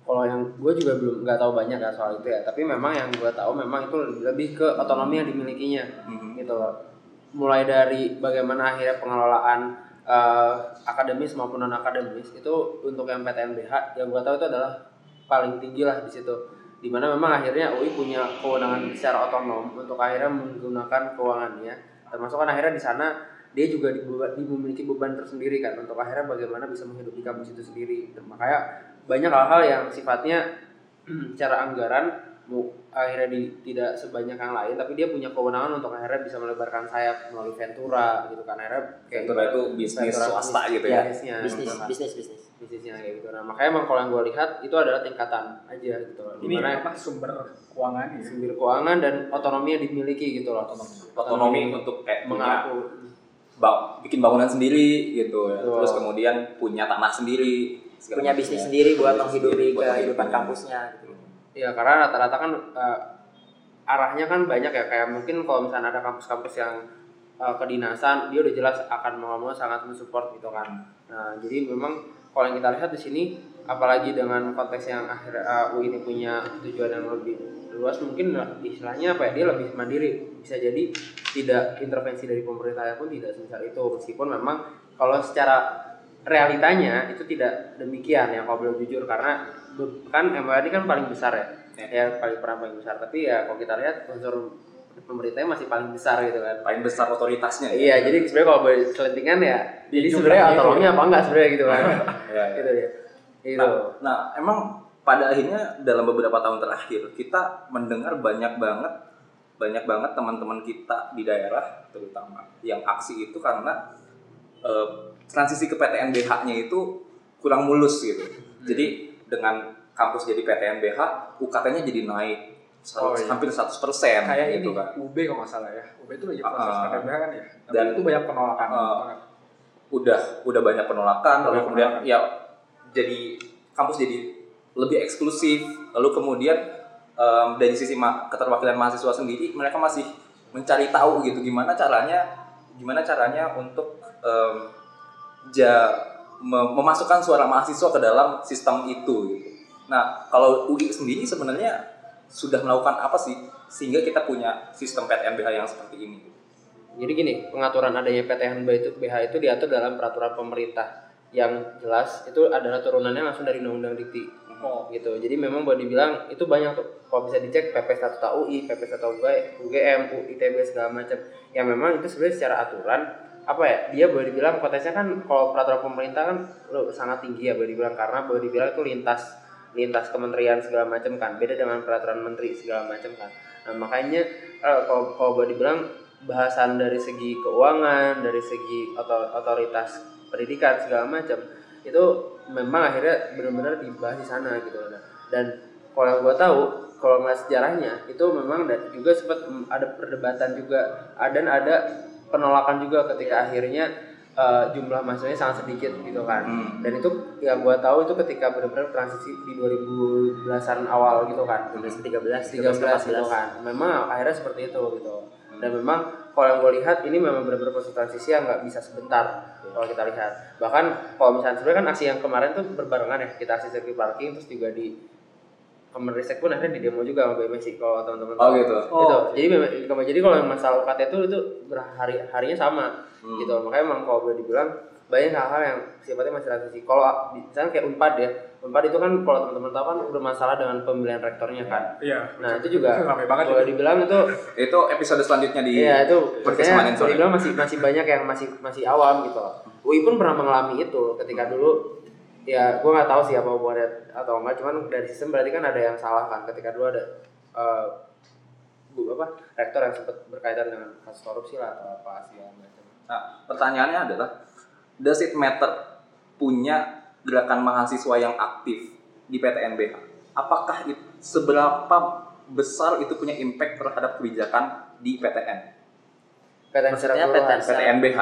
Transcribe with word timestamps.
kalau 0.00 0.26
yang 0.26 0.42
gue 0.58 0.72
juga 0.74 0.98
belum 0.98 1.22
nggak 1.22 1.38
tahu 1.38 1.54
banyak 1.54 1.78
ya 1.78 1.94
soal 1.94 2.18
itu 2.18 2.34
ya 2.34 2.42
tapi 2.42 2.66
memang 2.66 2.90
yang 2.90 3.06
gue 3.14 3.30
tahu 3.30 3.54
memang 3.54 3.86
itu 3.86 4.26
lebih 4.26 4.58
ke 4.58 4.66
otonomi 4.74 5.22
yang 5.22 5.30
dimilikinya 5.30 5.86
gitu 6.34 6.50
loh 6.50 6.82
mulai 7.30 7.62
dari 7.62 8.18
bagaimana 8.18 8.74
akhirnya 8.74 8.98
pengelolaan 8.98 9.60
eh, 10.04 10.54
akademis 10.86 11.36
maupun 11.36 11.64
non 11.64 11.74
akademis 11.74 12.32
itu 12.32 12.54
untuk 12.84 13.06
yang 13.08 13.24
PTNBH 13.24 13.98
yang 13.98 14.08
gue 14.08 14.22
tahu 14.22 14.34
itu 14.40 14.46
adalah 14.48 14.72
paling 15.30 15.62
tinggi 15.62 15.82
lah 15.86 16.02
di 16.02 16.10
situ. 16.10 16.34
Di 16.80 16.88
mana 16.88 17.12
memang 17.12 17.44
akhirnya 17.44 17.76
UI 17.76 17.92
punya 17.92 18.24
kewenangan 18.40 18.88
secara 18.96 19.28
otonom 19.28 19.76
untuk 19.76 20.00
akhirnya 20.00 20.32
menggunakan 20.32 21.12
keuangannya. 21.12 21.74
Termasuk 22.08 22.40
kan 22.40 22.48
akhirnya 22.50 22.72
di 22.72 22.82
sana 22.82 23.06
dia 23.50 23.66
juga 23.66 23.90
memiliki 24.38 24.86
beban 24.86 25.18
tersendiri 25.18 25.58
kan 25.60 25.76
untuk 25.76 25.98
akhirnya 25.98 26.30
bagaimana 26.30 26.70
bisa 26.70 26.88
menghidupi 26.88 27.20
kampus 27.20 27.52
itu 27.52 27.62
sendiri. 27.62 28.16
Dan 28.16 28.24
makanya 28.26 28.80
banyak 29.04 29.28
hal-hal 29.28 29.60
yang 29.66 29.82
sifatnya 29.92 30.56
secara 31.36 31.68
anggaran 31.68 32.29
akhirnya 32.90 33.28
di- 33.28 33.54
tidak 33.62 33.94
sebanyak 33.94 34.34
yang 34.34 34.50
lain 34.50 34.74
tapi 34.74 34.92
dia 34.92 35.06
punya 35.06 35.30
kewenangan 35.30 35.78
untuk 35.78 35.90
akhirnya 35.90 36.20
bisa 36.20 36.36
melebarkan 36.36 36.84
sayap 36.84 37.30
melalui 37.30 37.54
Ventura 37.54 38.26
gitu 38.26 38.42
kan 38.42 38.56
akhirnya 38.56 38.82
kayak 39.06 39.22
Ventura 39.22 39.42
itu 39.46 39.60
bisnis 39.74 40.10
Ventura 40.10 40.26
swasta 40.26 40.50
bisnis- 40.60 40.72
gitu 40.72 40.86
ya? 40.86 41.00
bisnisnya 41.00 41.34
bisnis 41.38 41.54
gitu 41.60 41.72
kan. 41.72 41.86
bisnis 41.86 42.12
bisnis 42.12 42.40
bisnisnya 42.56 42.92
kayak 42.94 43.12
gitu 43.16 43.28
nah 43.30 43.42
makanya 43.42 43.68
emang 43.70 43.84
kalau 43.84 43.98
yang 43.98 44.10
gue 44.10 44.22
lihat 44.28 44.50
itu 44.60 44.74
adalah 44.74 45.00
tingkatan 45.00 45.44
aja 45.64 45.92
gitu 46.02 46.20
loh 46.20 46.34
Ini 46.36 46.44
di 46.44 46.56
mana 46.56 46.68
apa 46.76 46.90
sumber 46.92 47.30
keuangan 47.70 48.06
ya? 48.10 48.20
sumber 48.20 48.50
keuangan 48.52 48.96
dan 48.98 49.14
otonomi 49.28 49.68
yang 49.70 49.82
dimiliki 49.82 50.26
gitu 50.36 50.50
loh 50.50 50.66
Otonomi 51.12 51.70
untuk 51.70 52.02
kayak 52.02 52.26
mengaku 52.26 52.76
ba- 53.56 54.00
bikin 54.00 54.18
bangunan 54.18 54.48
sendiri 54.48 55.12
gitu 55.14 55.52
ya. 55.52 55.60
Terus 55.60 55.92
kemudian 55.92 56.56
punya 56.56 56.88
tanah 56.88 57.12
sendiri. 57.12 57.76
segala 58.00 58.24
punya 58.24 58.32
bisnis 58.32 58.56
ya. 58.56 58.64
sendiri 58.64 58.90
buat 58.96 59.12
menghidupi 59.14 59.76
kehidupan 59.76 59.84
menghidupin. 59.92 60.32
kampusnya 60.32 60.80
gitu. 60.96 61.09
Ya 61.54 61.74
karena 61.74 62.06
rata-rata 62.06 62.36
kan 62.38 62.52
eh, 62.74 62.98
arahnya 63.86 64.24
kan 64.30 64.46
banyak 64.46 64.72
ya. 64.72 64.84
Kayak 64.86 65.08
mungkin 65.10 65.42
kalau 65.42 65.66
misalnya 65.66 65.90
ada 65.90 66.00
kampus-kampus 66.02 66.54
yang 66.58 66.86
eh, 67.38 67.54
kedinasan 67.58 68.30
dia 68.30 68.40
udah 68.42 68.54
jelas 68.54 68.76
akan 68.86 69.12
mau 69.18 69.34
mau 69.36 69.50
sangat 69.50 69.82
mensupport 69.86 70.34
gitu 70.38 70.48
kan. 70.54 70.86
Nah 71.10 71.34
jadi 71.42 71.66
memang 71.66 71.98
kalau 72.30 72.46
yang 72.46 72.62
kita 72.62 72.70
lihat 72.78 72.90
di 72.94 73.00
sini 73.00 73.22
apalagi 73.66 74.14
dengan 74.14 74.54
konteks 74.54 74.84
yang 74.86 75.10
akhir 75.10 75.34
eh, 75.42 75.74
UI 75.74 75.90
ini 75.90 75.98
punya 76.06 76.46
tujuan 76.62 76.90
yang 76.90 77.06
lebih 77.10 77.36
luas 77.80 77.96
mungkin 78.02 78.36
istilahnya 78.60 79.16
apa 79.16 79.30
ya 79.30 79.42
dia 79.42 79.46
lebih 79.50 79.74
mandiri. 79.74 80.10
Bisa 80.40 80.54
jadi 80.56 80.90
tidak 81.30 81.82
intervensi 81.82 82.26
dari 82.26 82.42
pemerintah 82.42 82.94
pun 82.94 83.10
tidak 83.10 83.34
sebesar 83.34 83.60
itu. 83.66 83.82
Meskipun 83.98 84.26
memang 84.38 84.56
kalau 84.94 85.18
secara 85.22 85.86
realitanya 86.26 87.08
itu 87.08 87.24
tidak 87.24 87.80
demikian 87.80 88.34
ya 88.34 88.44
kalau 88.44 88.60
boleh 88.60 88.84
jujur. 88.84 89.08
Karena 89.08 89.59
kan 90.08 90.24
ini 90.34 90.70
kan 90.70 90.84
paling 90.84 91.06
besar 91.10 91.32
ya 91.34 91.46
ya 91.80 92.04
paling 92.20 92.38
peran 92.44 92.56
paling 92.60 92.76
besar 92.76 93.00
tapi 93.00 93.24
ya 93.24 93.48
kalau 93.48 93.56
kita 93.56 93.74
lihat 93.80 93.96
unsur 94.10 94.34
pemerintahnya 95.00 95.48
masih 95.48 95.66
paling 95.70 95.90
besar 95.96 96.20
gitu 96.28 96.44
kan 96.44 96.60
Paling 96.60 96.82
besar 96.84 97.08
otoritasnya. 97.08 97.72
ya. 97.72 97.78
iya 97.78 97.94
jadi 98.04 98.26
sebenarnya 98.26 98.48
kalau 98.52 98.60
boleh 98.68 98.78
selentingan 98.92 99.38
ya 99.40 99.58
jadi 99.88 100.06
jumlahnya 100.12 100.20
sebenarnya 100.20 100.44
itu 100.44 100.60
otonomi 100.60 100.82
ya. 100.84 100.90
apa 100.92 101.02
enggak 101.08 101.22
sebenarnya 101.24 101.50
gitu 101.56 101.64
kan 101.66 101.82
Ya, 102.30 102.34
ya. 102.36 102.44
gitu 102.58 102.70
dia 102.76 102.88
itu 103.40 103.56
Nah, 103.56 103.68
nah, 104.04 104.18
emang 104.36 104.58
pada 105.00 105.32
akhirnya 105.32 105.80
dalam 105.80 106.04
beberapa 106.04 106.38
tahun 106.44 106.60
terakhir 106.60 107.00
kita 107.16 107.72
mendengar 107.72 108.12
banyak 108.20 108.60
banget 108.60 108.92
banyak 109.56 109.84
banget 109.84 110.10
teman-teman 110.16 110.60
kita 110.64 111.12
di 111.16 111.24
daerah 111.24 111.84
terutama 111.92 112.44
yang 112.60 112.84
aksi 112.84 113.32
itu 113.32 113.36
karena 113.40 113.96
eh, 114.60 114.88
transisi 115.26 115.68
ke 115.68 115.76
PTNBH-nya 115.76 116.68
itu 116.68 117.00
kurang 117.40 117.64
mulus 117.64 118.04
gitu. 118.04 118.20
Jadi 118.60 119.09
dengan 119.30 119.54
kampus 119.92 120.26
jadi 120.26 120.42
PTNBH, 120.42 120.98
UKT-nya 121.38 121.82
jadi 121.82 122.02
naik 122.04 122.40
Oh, 122.96 123.12
iya. 123.12 123.28
hampir 123.28 123.46
100% 123.46 123.76
Kayak 124.24 124.56
gitu 124.56 124.72
ini 124.72 124.74
kan. 124.74 124.88
UB 124.96 125.16
kalau 125.22 125.38
nggak 125.38 125.52
salah 125.52 125.68
ya. 125.68 125.84
UB 126.00 126.10
itu 126.10 126.24
lagi 126.26 126.40
proses 126.40 126.74
Ah. 126.74 126.82
PTNBH 126.82 127.14
kan 127.14 127.30
ya. 127.30 127.44
Tapi 127.60 127.74
Dan- 127.76 127.90
itu 127.92 128.02
banyak 128.02 128.22
penolakan 128.24 128.68
Ah. 128.68 128.94
banget. 128.98 129.18
udah 129.90 130.18
udah 130.44 130.62
banyak 130.62 130.86
penolakan 130.86 131.36
lalu 131.40 131.50
Banyak 131.50 131.64
kemudian 131.66 131.90
penolakan. 131.92 132.06
ya 132.06 132.18
jadi 132.88 133.20
kampus 133.72 133.96
jadi 133.98 134.18
lebih 134.72 134.98
eksklusif 135.00 135.60
lalu 135.90 136.08
kemudian 136.10 136.54
em, 137.12 137.48
dari 137.58 137.74
sisi 137.74 137.92
ma- 137.92 138.24
keterwakilan 138.26 138.72
mahasiswa 138.72 139.10
sendiri 139.12 139.50
mereka 139.50 139.76
masih 139.76 140.06
mencari 140.50 140.88
tahu 140.88 141.20
gitu 141.22 141.42
gimana 141.42 141.74
caranya 141.74 142.22
gimana 142.72 143.02
caranya 143.02 143.50
untuk 143.52 143.98
em, 144.20 144.70
ja 145.50 145.90
memasukkan 146.40 147.20
suara 147.20 147.44
mahasiswa 147.44 147.88
ke 147.92 148.00
dalam 148.00 148.40
sistem 148.40 148.88
itu 148.88 149.36
gitu. 149.36 149.48
Nah 149.92 150.24
kalau 150.32 150.72
UI 150.72 150.88
sendiri 150.88 151.22
sebenarnya 151.28 151.84
sudah 152.30 152.64
melakukan 152.64 152.96
apa 152.96 153.18
sih 153.20 153.36
sehingga 153.68 154.00
kita 154.02 154.24
punya 154.24 154.72
sistem 154.72 155.04
PTNBH 155.06 155.48
yang 155.52 155.68
seperti 155.68 155.96
ini? 156.00 156.18
Jadi 156.90 157.12
gini, 157.14 157.34
pengaturan 157.54 157.94
adanya 157.94 158.26
PTN 158.26 158.66
itu 158.66 158.90
BH 158.98 159.30
itu 159.30 159.36
diatur 159.38 159.70
dalam 159.70 159.94
peraturan 159.94 160.34
pemerintah 160.34 161.10
yang 161.30 161.78
jelas 161.78 162.26
itu 162.26 162.50
adalah 162.50 162.82
turunannya 162.82 163.30
langsung 163.30 163.46
dari 163.46 163.62
Undang-Undang 163.62 163.94
Dikti. 163.94 164.24
Oh. 164.60 164.92
gitu 164.92 165.16
jadi 165.16 165.40
memang 165.40 165.64
boleh 165.64 165.88
dibilang 165.88 166.28
itu 166.28 166.44
banyak 166.44 166.76
tuh 166.76 167.08
kalau 167.08 167.24
bisa 167.24 167.40
dicek 167.40 167.72
PP 167.72 167.96
Statuta 167.96 168.36
UI, 168.36 168.68
PP 168.68 168.92
Statuta 168.92 169.32
UGM, 169.64 170.12
ITB 170.36 170.56
segala 170.68 170.92
macam 170.92 171.16
yang 171.56 171.64
memang 171.64 171.96
itu 171.96 172.12
sebenarnya 172.12 172.36
secara 172.36 172.54
aturan 172.68 173.00
apa 173.48 173.62
ya 173.64 173.78
dia 173.90 174.06
boleh 174.12 174.30
dibilang 174.30 174.60
potensinya 174.60 175.00
kan 175.00 175.06
kalau 175.24 175.50
peraturan 175.56 175.80
pemerintah 175.80 176.22
kan 176.28 176.38
lo 176.70 176.92
sangat 176.92 177.24
tinggi 177.24 177.50
ya 177.50 177.54
boleh 177.56 177.72
dibilang 177.72 177.96
karena 177.96 178.18
boleh 178.28 178.40
dibilang 178.46 178.68
itu 178.76 178.82
lintas 178.84 179.22
lintas 179.72 180.10
kementerian 180.10 180.58
segala 180.58 180.86
macam 180.86 181.14
kan 181.16 181.38
beda 181.38 181.54
dengan 181.54 181.80
peraturan 181.82 182.20
menteri 182.26 182.52
segala 182.52 182.90
macam 182.90 183.10
kan. 183.14 183.30
Nah 183.70 183.74
makanya 183.78 184.22
eh, 184.60 184.80
kalau 184.86 185.14
kalau 185.14 185.30
boleh 185.38 185.54
dibilang 185.54 185.86
bahasan 186.26 186.76
dari 186.76 187.00
segi 187.00 187.38
keuangan 187.40 188.20
dari 188.20 188.42
segi 188.44 188.92
otor- 188.92 189.32
otoritas 189.40 190.04
pendidikan 190.28 190.76
segala 190.84 191.08
macam 191.08 191.38
itu 191.80 192.04
memang 192.52 192.92
akhirnya 192.92 193.32
benar-benar 193.38 193.80
dibahas 193.80 194.20
di 194.20 194.26
sana 194.28 194.60
gitu 194.60 194.76
Nah, 194.90 195.00
dan 195.32 195.46
kalau 195.96 196.06
yang 196.12 196.20
gue 196.28 196.36
tahu 196.36 196.60
kalau 197.00 197.24
ngeliat 197.24 197.40
sejarahnya 197.40 197.92
itu 198.12 198.24
memang 198.28 198.68
juga 198.92 199.10
sempat 199.16 199.48
mm, 199.48 199.72
ada 199.72 199.86
perdebatan 199.96 200.50
juga 200.60 200.80
dan 201.16 201.46
ada 201.48 201.76
penolakan 202.30 202.80
juga 202.86 203.10
ketika 203.14 203.50
akhirnya 203.50 203.90
eh, 204.38 204.64
jumlah 204.72 205.02
mahasiswanya 205.02 205.38
sangat 205.38 205.66
sedikit 205.66 205.92
gitu 206.00 206.22
kan. 206.24 206.42
Hmm. 206.46 206.70
dan 206.80 207.02
itu 207.02 207.08
yang 207.44 207.60
gue 207.60 207.76
tahu 207.82 208.06
itu 208.06 208.14
ketika 208.24 208.54
benar-benar 208.54 208.88
transisi 208.94 209.34
di 209.44 209.52
2010-an 209.58 210.86
awal 210.86 211.26
gitu 211.28 211.42
kan. 211.44 211.74
2013, 211.74 212.62
13 212.62 213.10
gitu 213.10 213.24
kan. 213.26 213.60
memang 213.66 214.08
akhirnya 214.08 214.34
seperti 214.34 214.70
itu 214.70 214.82
gitu. 215.02 215.16
Dan 215.60 215.76
memang 215.76 216.32
kalau 216.32 216.46
yang 216.46 216.58
gue 216.64 216.72
lihat 216.80 217.04
ini 217.04 217.20
memang 217.20 217.44
benar-benar 217.44 217.76
proses 217.76 217.92
transisi 217.92 218.32
yang 218.32 218.48
nggak 218.48 218.64
bisa 218.64 218.80
sebentar 218.80 219.44
kalau 219.60 219.86
kita 219.86 220.02
lihat. 220.08 220.56
Bahkan 220.56 220.84
kalau 221.20 221.36
misalnya 221.36 221.60
sebenarnya 221.60 221.78
kan 221.84 221.86
aksi 221.92 222.04
yang 222.08 222.18
kemarin 222.24 222.50
tuh 222.56 222.64
berbarengan 222.72 223.18
ya. 223.20 223.28
Kita 223.36 223.60
aksi 223.60 223.68
circuit 223.68 223.98
parking 223.98 224.38
terus 224.38 224.48
juga 224.48 224.72
di 224.72 224.96
Kemenristek 225.90 226.38
pun 226.38 226.48
akhirnya 226.48 226.70
di 226.72 226.82
demo 226.82 227.02
juga 227.02 227.26
sama 227.26 227.34
BMSI 227.36 227.74
kalau 227.74 228.00
teman-teman 228.00 228.34
Oh 228.34 228.50
gitu. 228.52 228.76
Oh. 228.88 229.00
Gitu. 229.00 229.18
Jadi 229.34 229.46
memang 229.48 229.70
kalau- 229.88 230.06
jadi 230.06 230.18
kalau 230.20 230.36
yang 230.36 230.48
masalah 230.48 230.76
UKT 230.80 231.00
itu 231.04 231.16
itu 231.26 231.38
berhari 231.66 232.14
harinya 232.24 232.56
sama 232.56 232.86
Hmm. 233.18 233.36
gitu. 233.36 233.52
Makanya 233.60 233.84
emang 233.84 234.00
kalau 234.04 234.22
boleh 234.22 234.38
dibilang 234.38 234.70
banyak 235.06 235.28
hal-hal 235.28 235.60
yang 235.60 235.78
sifatnya 236.00 236.30
masih 236.30 236.48
transisi. 236.48 236.78
Kalau 236.80 237.02
misalnya 237.32 237.68
kayak 237.68 237.84
Unpad 237.84 238.14
ya, 238.16 238.30
Unpad 238.62 238.82
itu 238.86 238.96
kan 238.96 239.10
kalau 239.20 239.38
teman-teman 239.44 239.72
tahu 239.72 239.84
kan 239.84 239.98
bermasalah 240.08 240.54
dengan 240.54 240.76
pemilihan 240.80 241.18
rektornya 241.18 241.66
kan. 241.66 241.98
Iya. 241.98 242.38
Nah 242.38 242.62
itu 242.62 242.78
juga 242.78 243.02
Ramai 243.02 243.26
banget 243.26 243.50
dibilang 243.66 243.98
itu 243.98 244.18
Itu 244.56 244.78
episode 244.86 245.18
selanjutnya 245.20 245.66
di 245.66 245.82
Iya 245.82 246.06
itu 246.06 246.16
sore. 246.94 247.10
dibilang 247.10 247.34
masih 247.34 247.50
masih 247.52 247.82
banyak 247.82 248.06
yang 248.06 248.22
masih 248.22 248.46
masih 248.62 248.86
awam 248.86 249.26
gitu. 249.26 249.42
UI 249.82 250.06
pun 250.06 250.14
pernah 250.14 250.38
mengalami 250.38 250.78
itu 250.78 251.18
ketika 251.18 251.50
dulu 251.50 251.98
ya 252.50 252.82
gue 252.82 252.90
nggak 252.90 253.06
tahu 253.06 253.22
sih 253.30 253.38
apa 253.38 253.46
hubungannya 253.46 254.10
atau 254.10 254.42
enggak 254.42 254.58
cuman 254.58 254.90
dari 254.90 255.06
sistem 255.06 255.30
berarti 255.30 255.50
kan 255.54 255.62
ada 255.62 255.80
yang 255.80 255.94
salah 255.94 256.26
kan 256.26 256.42
ketika 256.50 256.74
dulu 256.74 256.90
ada 256.90 257.02
eh, 257.54 257.86
bu 258.90 259.14
apa 259.14 259.38
rektor 259.54 259.80
yang 259.86 259.94
sempat 259.94 260.16
berkaitan 260.26 260.66
dengan 260.66 260.90
kasus 261.06 261.22
korupsi 261.22 261.54
lah 261.54 261.78
atau 261.78 262.02
apa 262.02 262.26
segala 262.26 262.50
macam. 262.58 262.84
Nah, 263.06 263.20
pertanyaannya 263.46 264.00
adalah 264.10 264.28
does 264.98 265.22
it 265.22 265.32
matter 265.38 266.02
punya 266.36 267.06
gerakan 267.22 267.62
mahasiswa 267.62 268.14
yang 268.18 268.34
aktif 268.34 268.98
di 269.30 269.38
PTNBH? 269.38 269.94
Apakah 270.34 270.90
itu, 270.90 270.98
seberapa 271.22 271.96
besar 272.50 272.98
itu 272.98 273.14
punya 273.14 273.38
impact 273.38 273.78
terhadap 273.78 274.18
kebijakan 274.18 274.90
di 274.98 275.22
PTN? 275.22 275.58
PTN 276.74 276.92
Maksudnya. 276.94 277.26
PTN. 277.30 277.60
PTNBH. 277.62 278.18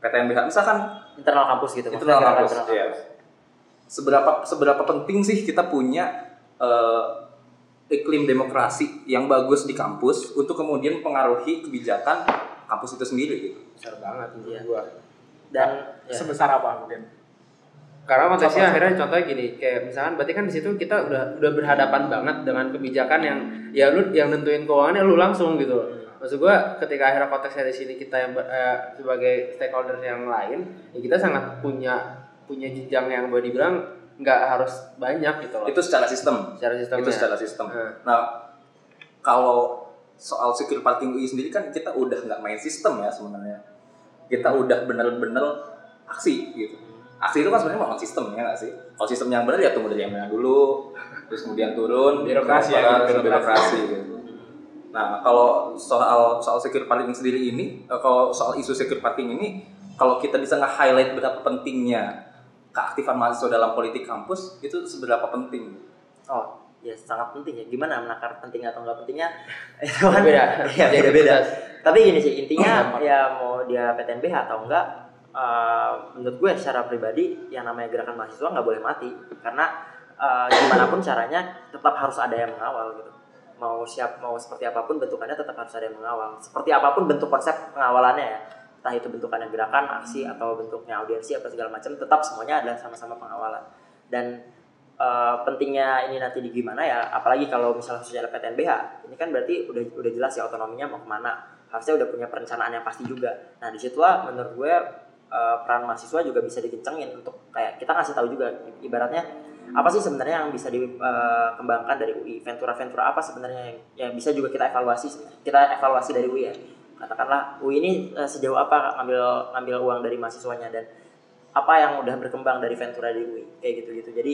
PTNBH 0.00 0.38
misalkan 0.48 0.78
internal 1.20 1.44
kampus 1.54 1.70
gitu 1.76 1.92
itu 1.92 2.00
maksudnya 2.00 2.16
dalam 2.18 2.24
gerakan 2.24 2.36
kampus. 2.40 2.52
internal 2.56 2.74
Iya. 2.74 2.86
Seberapa 3.90 4.46
seberapa 4.46 4.86
penting 4.86 5.26
sih 5.26 5.42
kita 5.42 5.66
punya 5.66 6.06
eh, 6.62 7.04
iklim 7.90 8.22
demokrasi 8.22 9.02
yang 9.10 9.26
bagus 9.26 9.66
di 9.66 9.74
kampus 9.74 10.38
untuk 10.38 10.54
kemudian 10.54 11.02
pengaruhi 11.02 11.66
kebijakan 11.66 12.22
kampus 12.70 12.94
itu 12.94 13.02
sendiri 13.04 13.36
gitu. 13.42 13.58
besar 13.74 13.98
banget 13.98 14.28
menurut 14.38 14.54
Iya. 14.54 14.60
gua. 14.62 14.82
dan 15.50 15.68
ya, 16.06 16.14
Sebesar 16.14 16.46
apa 16.46 16.86
mungkin? 16.86 17.02
Karena 18.06 18.30
konteksnya 18.30 18.70
akhirnya 18.70 18.94
contohnya 18.94 19.26
gini, 19.26 19.58
kayak 19.58 19.90
misalkan 19.90 20.14
berarti 20.14 20.32
kan 20.38 20.44
di 20.46 20.52
situ 20.54 20.70
kita 20.78 21.10
udah 21.10 21.22
udah 21.42 21.50
berhadapan 21.50 22.06
banget 22.06 22.36
dengan 22.46 22.66
kebijakan 22.70 23.20
yang 23.26 23.38
ya 23.74 23.90
lu 23.90 24.14
yang 24.14 24.30
nentuin 24.30 24.62
keuangannya 24.62 25.02
lu 25.02 25.18
langsung 25.18 25.58
gitu. 25.58 25.74
Maksud 26.22 26.38
gua 26.38 26.78
ketika 26.78 27.10
akhirnya 27.10 27.26
konteksnya 27.26 27.66
di 27.66 27.74
sini 27.74 27.94
kita 27.98 28.14
yang 28.14 28.30
ber- 28.38 28.46
eh, 28.46 28.76
sebagai 28.94 29.50
stakeholder 29.58 29.98
yang 29.98 30.30
lain, 30.30 30.62
ya 30.94 30.98
kita 31.02 31.16
sangat 31.18 31.58
punya 31.58 32.19
punya 32.50 32.66
jenjang 32.74 33.06
yang 33.06 33.30
boleh 33.30 33.46
dibilang 33.46 33.78
nggak 34.18 34.40
harus 34.58 34.72
banyak 34.98 35.46
gitu 35.46 35.54
loh. 35.62 35.66
Itu 35.70 35.80
secara 35.80 36.10
sistem. 36.10 36.58
secara 36.58 36.74
sistemnya. 36.74 37.02
Itu 37.06 37.10
secara 37.14 37.36
sistem. 37.38 37.66
Nah. 37.70 37.90
Nah, 38.02 38.20
kalau 39.22 39.88
soal 40.18 40.52
secure 40.52 40.82
parking 40.82 41.16
UI 41.16 41.24
sendiri 41.24 41.48
kan 41.48 41.70
kita 41.70 41.94
udah 41.94 42.26
nggak 42.26 42.40
main 42.42 42.58
sistem 42.58 43.00
ya 43.00 43.08
sebenarnya. 43.08 43.62
Kita 44.26 44.50
udah 44.52 44.84
bener-bener 44.84 45.46
aksi 46.10 46.52
gitu. 46.58 46.76
Aksi 47.22 47.44
itu 47.44 47.48
kan 47.48 47.62
sebenarnya 47.62 47.80
memang 47.80 48.00
sistem 48.00 48.24
ya 48.36 48.42
nggak 48.44 48.58
sih? 48.58 48.70
Kalau 48.98 49.08
sistem 49.08 49.28
yang 49.32 49.48
benar 49.48 49.60
ya 49.62 49.70
tunggu 49.72 49.88
dari 49.94 50.04
yang 50.04 50.12
mana 50.12 50.28
dulu, 50.28 50.92
terus 51.30 51.46
kemudian 51.48 51.72
turun, 51.72 52.26
Birokrasi 52.28 52.76
ya, 52.76 53.00
birokrasi. 53.06 53.24
birokrasi 53.24 53.78
gitu. 53.88 54.14
Nah, 54.90 55.22
kalau 55.22 55.78
soal 55.78 56.42
soal 56.42 56.58
secure 56.58 56.84
parking 56.84 57.14
sendiri 57.14 57.54
ini, 57.54 57.86
eh, 57.86 58.00
kalau 58.02 58.34
soal 58.34 58.58
isu 58.58 58.74
secure 58.74 58.98
parking 58.98 59.38
ini, 59.38 59.64
kalau 59.96 60.18
kita 60.18 60.36
bisa 60.36 60.58
nge-highlight 60.58 61.14
berapa 61.16 61.38
pentingnya 61.44 62.29
keaktifan 62.70 63.18
mahasiswa 63.18 63.50
dalam 63.50 63.74
politik 63.74 64.06
kampus, 64.06 64.62
itu 64.62 64.82
seberapa 64.86 65.26
penting? 65.30 65.90
oh 66.30 66.60
ya 66.80 66.94
sangat 66.96 67.34
penting 67.36 67.54
ya. 67.60 67.64
Gimana 67.68 68.00
menakar 68.00 68.40
penting 68.40 68.64
atau 68.64 68.80
nggak 68.86 69.04
pentingnya? 69.04 69.28
Itu 69.82 70.08
kan 70.14 70.22
Beda. 70.24 70.64
ya 70.78 70.86
beda. 70.88 71.10
beda. 71.12 71.36
Tapi 71.80 71.98
gini 72.06 72.20
sih 72.20 72.32
intinya 72.44 72.96
ya 73.00 73.36
mau 73.36 73.64
dia 73.64 73.92
PTNBH 73.96 74.48
atau 74.48 74.64
enggak 74.64 74.84
eh, 75.32 75.92
menurut 76.16 76.36
gue 76.40 76.50
secara 76.56 76.88
pribadi 76.88 77.50
yang 77.52 77.68
namanya 77.68 77.88
gerakan 77.92 78.16
mahasiswa 78.16 78.48
nggak 78.48 78.66
boleh 78.66 78.80
mati. 78.80 79.10
Karena 79.44 79.66
eh, 80.16 80.46
gimana 80.48 80.84
pun 80.88 81.00
caranya 81.04 81.40
tetap 81.68 81.94
harus 81.98 82.16
ada 82.16 82.36
yang 82.36 82.54
mengawal 82.56 82.96
gitu. 82.96 83.12
Mau 83.60 83.84
siap 83.84 84.16
mau 84.24 84.40
seperti 84.40 84.64
apa 84.64 84.88
pun 84.88 84.96
bentukannya 84.96 85.36
tetap 85.36 85.52
harus 85.52 85.74
ada 85.76 85.84
yang 85.84 86.00
mengawal. 86.00 86.40
Seperti 86.40 86.72
apa 86.72 86.96
pun 86.96 87.04
bentuk 87.04 87.28
konsep 87.28 87.52
pengawalannya 87.76 88.24
ya 88.24 88.40
entah 88.80 88.96
itu 88.96 89.12
bentukannya 89.12 89.52
gerakan 89.52 90.00
aksi 90.00 90.24
atau 90.24 90.56
bentuknya 90.56 91.04
audiensi 91.04 91.36
apa 91.36 91.52
segala 91.52 91.68
macam 91.68 91.92
tetap 91.92 92.24
semuanya 92.24 92.64
ada 92.64 92.72
sama-sama 92.80 93.12
pengawalan. 93.20 93.60
Dan 94.08 94.40
eh, 94.96 95.34
pentingnya 95.44 96.08
ini 96.08 96.16
nanti 96.16 96.40
di 96.40 96.48
gimana 96.48 96.80
ya 96.80 97.12
apalagi 97.12 97.44
kalau 97.52 97.76
misalnya 97.76 98.00
secara 98.00 98.32
PTNBH 98.32 99.04
ini 99.04 99.14
kan 99.20 99.28
berarti 99.28 99.68
udah 99.68 99.84
udah 100.00 100.10
jelas 100.16 100.32
ya 100.32 100.48
otonominya 100.48 100.96
mau 100.96 101.00
ke 101.04 101.08
mana. 101.12 101.60
Harusnya 101.68 102.00
udah 102.00 102.08
punya 102.08 102.26
perencanaan 102.32 102.72
yang 102.72 102.82
pasti 102.82 103.04
juga. 103.04 103.30
Nah 103.60 103.68
di 103.68 103.76
situlah 103.76 104.32
menurut 104.32 104.56
gue 104.56 104.72
eh, 105.28 105.56
peran 105.68 105.84
mahasiswa 105.84 106.24
juga 106.24 106.40
bisa 106.40 106.64
dikencengin 106.64 107.20
untuk 107.20 107.52
kayak 107.52 107.76
kita 107.76 107.92
ngasih 107.92 108.16
tahu 108.16 108.32
juga 108.32 108.48
ibaratnya 108.80 109.28
apa 109.70 109.86
sih 109.86 110.02
sebenarnya 110.02 110.42
yang 110.42 110.50
bisa 110.50 110.66
dikembangkan 110.66 111.94
dari 111.94 112.10
UI 112.18 112.42
ventura-ventura 112.42 113.14
apa 113.14 113.22
sebenarnya 113.22 113.70
yang, 113.70 113.78
yang 113.94 114.12
bisa 114.18 114.34
juga 114.34 114.50
kita 114.50 114.66
evaluasi 114.74 115.06
kita 115.46 115.78
evaluasi 115.78 116.10
dari 116.10 116.26
UI 116.26 116.42
ya 116.42 116.54
katakanlah 117.00 117.56
UI 117.64 117.80
ini 117.80 117.92
eh, 118.12 118.28
sejauh 118.28 118.60
apa 118.60 119.00
ngambil 119.00 119.56
ngambil 119.56 119.76
uang 119.80 120.00
dari 120.04 120.20
mahasiswanya 120.20 120.68
dan 120.68 120.84
apa 121.50 121.72
yang 121.80 121.92
udah 122.04 122.14
berkembang 122.20 122.62
dari 122.62 122.76
ventura 122.76 123.10
di 123.10 123.24
UI 123.24 123.42
kayak 123.58 123.74
gitu-gitu 123.82 124.10
jadi 124.14 124.32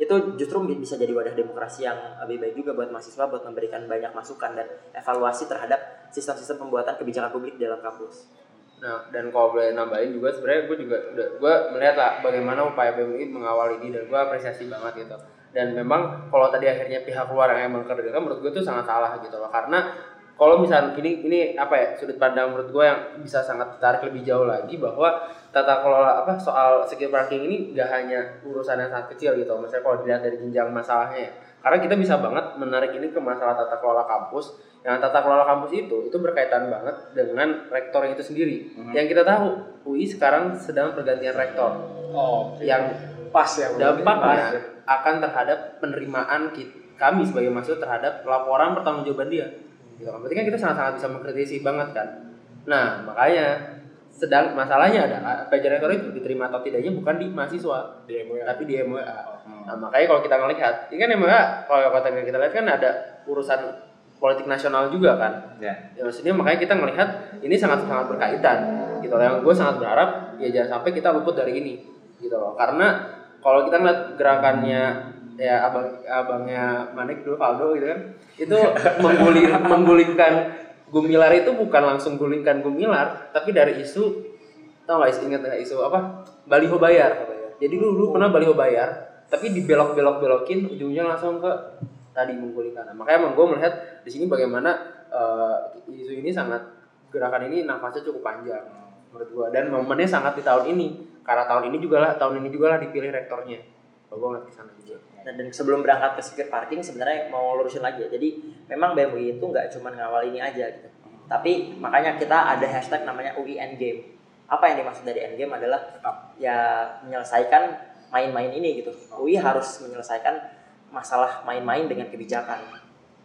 itu 0.00 0.14
justru 0.40 0.64
bi- 0.64 0.80
bisa 0.80 0.96
jadi 0.96 1.12
wadah 1.12 1.36
demokrasi 1.36 1.84
yang 1.84 1.98
lebih 2.24 2.40
baik 2.40 2.54
juga 2.56 2.72
buat 2.72 2.88
mahasiswa 2.88 3.28
buat 3.28 3.44
memberikan 3.44 3.84
banyak 3.84 4.16
masukan 4.16 4.56
dan 4.56 4.64
evaluasi 4.96 5.44
terhadap 5.44 6.08
sistem-sistem 6.08 6.56
pembuatan 6.56 6.96
kebijakan 6.96 7.28
publik 7.28 7.60
dalam 7.60 7.84
kampus. 7.84 8.32
Nah, 8.80 9.12
dan 9.12 9.28
kalau 9.28 9.52
boleh 9.52 9.76
nambahin 9.76 10.16
juga 10.16 10.32
sebenarnya 10.32 10.72
gue 10.72 10.76
juga 10.80 10.96
udah 11.12 11.28
gue 11.36 11.54
melihat 11.76 11.96
lah 12.00 12.10
bagaimana 12.24 12.64
upaya 12.64 12.96
BMI 12.96 13.28
mengawal 13.28 13.76
ini 13.76 13.92
dan 13.92 14.08
gue 14.08 14.18
apresiasi 14.18 14.72
banget 14.72 15.04
gitu. 15.04 15.16
Dan 15.52 15.76
memang 15.76 16.32
kalau 16.32 16.48
tadi 16.48 16.64
akhirnya 16.64 17.04
pihak 17.04 17.28
luar 17.28 17.52
yang 17.52 17.68
emang 17.68 17.84
kerjakan 17.84 18.24
menurut 18.24 18.40
gue 18.40 18.50
itu 18.56 18.64
sangat 18.64 18.88
salah 18.88 19.20
gitu 19.20 19.36
loh 19.36 19.52
karena 19.52 19.92
kalau 20.40 20.56
misalnya 20.56 20.96
ini 20.96 21.20
ini 21.28 21.38
apa 21.52 21.76
ya 21.76 21.86
sudut 22.00 22.16
pandang 22.16 22.48
menurut 22.48 22.72
gue 22.72 22.80
yang 22.80 23.20
bisa 23.20 23.44
sangat 23.44 23.76
tarik 23.76 24.08
lebih 24.08 24.24
jauh 24.24 24.48
lagi 24.48 24.80
bahwa 24.80 25.28
tata 25.52 25.84
kelola 25.84 26.24
apa 26.24 26.32
soal 26.40 26.80
secure 26.88 27.12
parking 27.12 27.44
ini 27.44 27.76
gak 27.76 27.92
hanya 27.92 28.40
urusan 28.40 28.80
yang 28.80 28.88
sangat 28.88 29.12
kecil 29.12 29.36
gitu. 29.36 29.52
Misalnya 29.60 29.84
kalau 29.84 29.96
dilihat 30.00 30.24
dari 30.24 30.40
jenjang 30.40 30.72
masalahnya. 30.72 31.28
Ya 31.28 31.32
karena 31.60 31.76
kita 31.84 31.94
bisa 32.00 32.16
banget 32.16 32.56
menarik 32.56 32.96
ini 32.96 33.12
ke 33.12 33.20
masalah 33.20 33.52
tata 33.52 33.76
kelola 33.84 34.08
kampus. 34.08 34.56
Yang 34.80 34.96
tata 35.04 35.20
kelola 35.20 35.44
kampus 35.44 35.76
itu 35.76 36.08
itu 36.08 36.16
berkaitan 36.16 36.72
banget 36.72 36.96
dengan 37.12 37.68
rektor 37.68 38.00
itu 38.08 38.24
sendiri. 38.24 38.80
Yang 38.96 39.12
kita 39.12 39.22
tahu 39.28 39.46
UI 39.92 40.08
sekarang 40.08 40.56
sedang 40.56 40.96
pergantian 40.96 41.36
rektor. 41.36 41.84
Oh, 42.16 42.56
yang 42.64 42.88
pas 43.28 43.52
ya. 43.60 43.76
Dampaknya 43.76 44.56
ya. 44.56 44.60
akan 44.88 45.20
terhadap 45.20 45.58
penerimaan 45.84 46.48
ki- 46.56 46.96
kami 46.96 47.28
sebagai 47.28 47.52
mahasiswa 47.52 47.76
terhadap 47.76 48.24
laporan 48.24 48.72
pertanggungjawaban 48.72 49.28
dia 49.28 49.48
gitu 50.00 50.08
kan 50.08 50.18
berarti 50.24 50.36
kan 50.40 50.44
kita 50.48 50.58
sangat-sangat 50.58 50.92
bisa 50.96 51.06
mengkritisi 51.12 51.56
banget 51.60 51.88
kan 51.92 52.08
nah 52.64 53.04
makanya 53.04 53.76
sedang 54.10 54.52
masalahnya 54.52 55.06
adalah 55.06 55.48
pelajaran 55.48 55.80
rektor 55.80 55.92
itu 55.96 56.08
diterima 56.12 56.48
atau 56.48 56.60
tidaknya 56.60 56.92
bukan 56.92 57.14
di 57.16 57.26
mahasiswa 57.32 58.04
di 58.04 58.20
MWA. 58.20 58.44
tapi 58.44 58.68
di 58.68 58.76
MWA 58.76 59.40
Hmm. 59.50 59.64
Nah, 59.66 59.76
makanya 59.76 60.06
kalau 60.06 60.20
kita 60.22 60.36
ngelihat, 60.36 60.74
ini 60.92 60.98
kan 61.00 61.10
MWA 61.16 61.42
kalau 61.66 61.90
kata 61.90 62.08
kita 62.22 62.38
lihat 62.38 62.52
kan 62.54 62.66
ada 62.68 62.90
urusan 63.26 63.60
politik 64.20 64.44
nasional 64.44 64.92
juga 64.92 65.16
kan. 65.16 65.32
Ya. 65.58 65.72
Ya 65.96 66.04
maksudnya 66.04 66.36
makanya 66.36 66.60
kita 66.60 66.74
ngelihat 66.76 67.08
ini 67.40 67.56
sangat 67.56 67.88
sangat 67.88 68.06
berkaitan 68.12 68.58
gitu 69.00 69.16
loh. 69.16 69.24
Yang 69.24 69.36
gue 69.42 69.54
sangat 69.56 69.74
berharap 69.80 70.08
ya 70.36 70.48
jangan 70.52 70.78
sampai 70.78 70.90
kita 70.92 71.08
luput 71.16 71.34
dari 71.34 71.56
ini 71.56 71.74
gitu 72.20 72.36
loh. 72.36 72.52
Karena 72.52 73.16
kalau 73.40 73.64
kita 73.64 73.80
ngeliat 73.80 74.00
gerakannya 74.20 74.82
ya 75.40 75.64
abang 75.64 75.88
abangnya 76.04 76.92
Manik 76.92 77.24
dulu 77.24 77.40
Valdo 77.40 77.72
gitu 77.72 77.88
kan. 77.88 78.00
Itu 78.36 78.56
mengguling 79.00 79.48
menggulingkan 79.72 80.34
Gumilar 80.90 81.30
itu 81.32 81.54
bukan 81.54 81.82
langsung 81.86 82.18
gulingkan 82.18 82.60
Gumilar 82.60 83.32
tapi 83.32 83.54
dari 83.56 83.78
isu 83.80 84.26
tau 84.84 85.00
gak 85.00 85.22
ingat 85.22 85.40
nggak 85.40 85.62
isu 85.64 85.80
apa? 85.80 86.28
Baliho 86.44 86.76
bayar. 86.76 87.24
Jadi 87.60 87.76
dulu, 87.76 87.92
dulu 87.96 88.06
pernah 88.18 88.28
baliho 88.28 88.52
bayar 88.52 88.88
tapi 89.30 89.54
dibelok 89.54 89.94
belok 89.94 90.18
belokin 90.18 90.66
ujungnya 90.66 91.06
langsung 91.06 91.38
ke 91.38 91.52
tadi 92.10 92.34
menggulingkan. 92.34 92.90
Nah, 92.90 92.94
makanya 92.98 93.22
emang 93.22 93.32
gue 93.38 93.46
melihat 93.54 94.02
di 94.02 94.10
sini 94.10 94.26
bagaimana 94.26 94.74
eh, 95.06 95.56
isu 95.94 96.18
ini 96.18 96.34
sangat 96.34 96.58
gerakan 97.14 97.46
ini 97.46 97.62
nafasnya 97.62 98.02
cukup 98.10 98.26
panjang 98.26 98.64
menurut 99.14 99.30
gue 99.30 99.46
dan 99.54 99.70
momennya 99.70 100.10
sangat 100.10 100.36
di 100.36 100.42
tahun 100.42 100.74
ini. 100.74 100.88
Karena 101.22 101.46
tahun 101.46 101.70
ini 101.70 101.78
juga 101.78 102.02
lah 102.02 102.12
tahun 102.18 102.42
ini 102.42 102.48
juga 102.50 102.74
lah 102.74 102.78
dipilih 102.82 103.14
rektornya 103.14 103.79
gue 104.18 104.26
ngeliat 104.26 104.46
ke 104.48 104.52
sana 104.54 104.72
juga. 104.74 104.98
Dan, 105.22 105.38
dan 105.38 105.46
sebelum 105.54 105.86
berangkat 105.86 106.18
ke 106.18 106.22
secure 106.24 106.50
parking 106.50 106.82
sebenarnya 106.82 107.30
mau 107.30 107.54
lurusin 107.54 107.84
lagi 107.84 108.06
ya. 108.06 108.08
Jadi 108.10 108.28
memang 108.66 108.98
BMUI 108.98 109.38
itu 109.38 109.44
nggak 109.44 109.70
cuma 109.78 109.94
ngawal 109.94 110.26
ini 110.26 110.42
aja 110.42 110.66
gitu. 110.66 110.88
Tapi 111.30 111.78
makanya 111.78 112.18
kita 112.18 112.58
ada 112.58 112.66
hashtag 112.66 113.06
namanya 113.06 113.38
UI 113.38 113.60
Endgame 113.60 114.20
apa 114.50 114.64
yang 114.66 114.82
dimaksud 114.82 115.06
dari 115.06 115.22
Endgame 115.22 115.54
adalah 115.54 115.78
ya 116.34 116.82
menyelesaikan 117.06 117.70
main-main 118.10 118.50
ini 118.50 118.82
gitu. 118.82 118.90
UI 119.14 119.38
harus 119.38 119.78
menyelesaikan 119.86 120.34
masalah 120.90 121.46
main-main 121.46 121.86
dengan 121.86 122.10
kebijakan. 122.10 122.58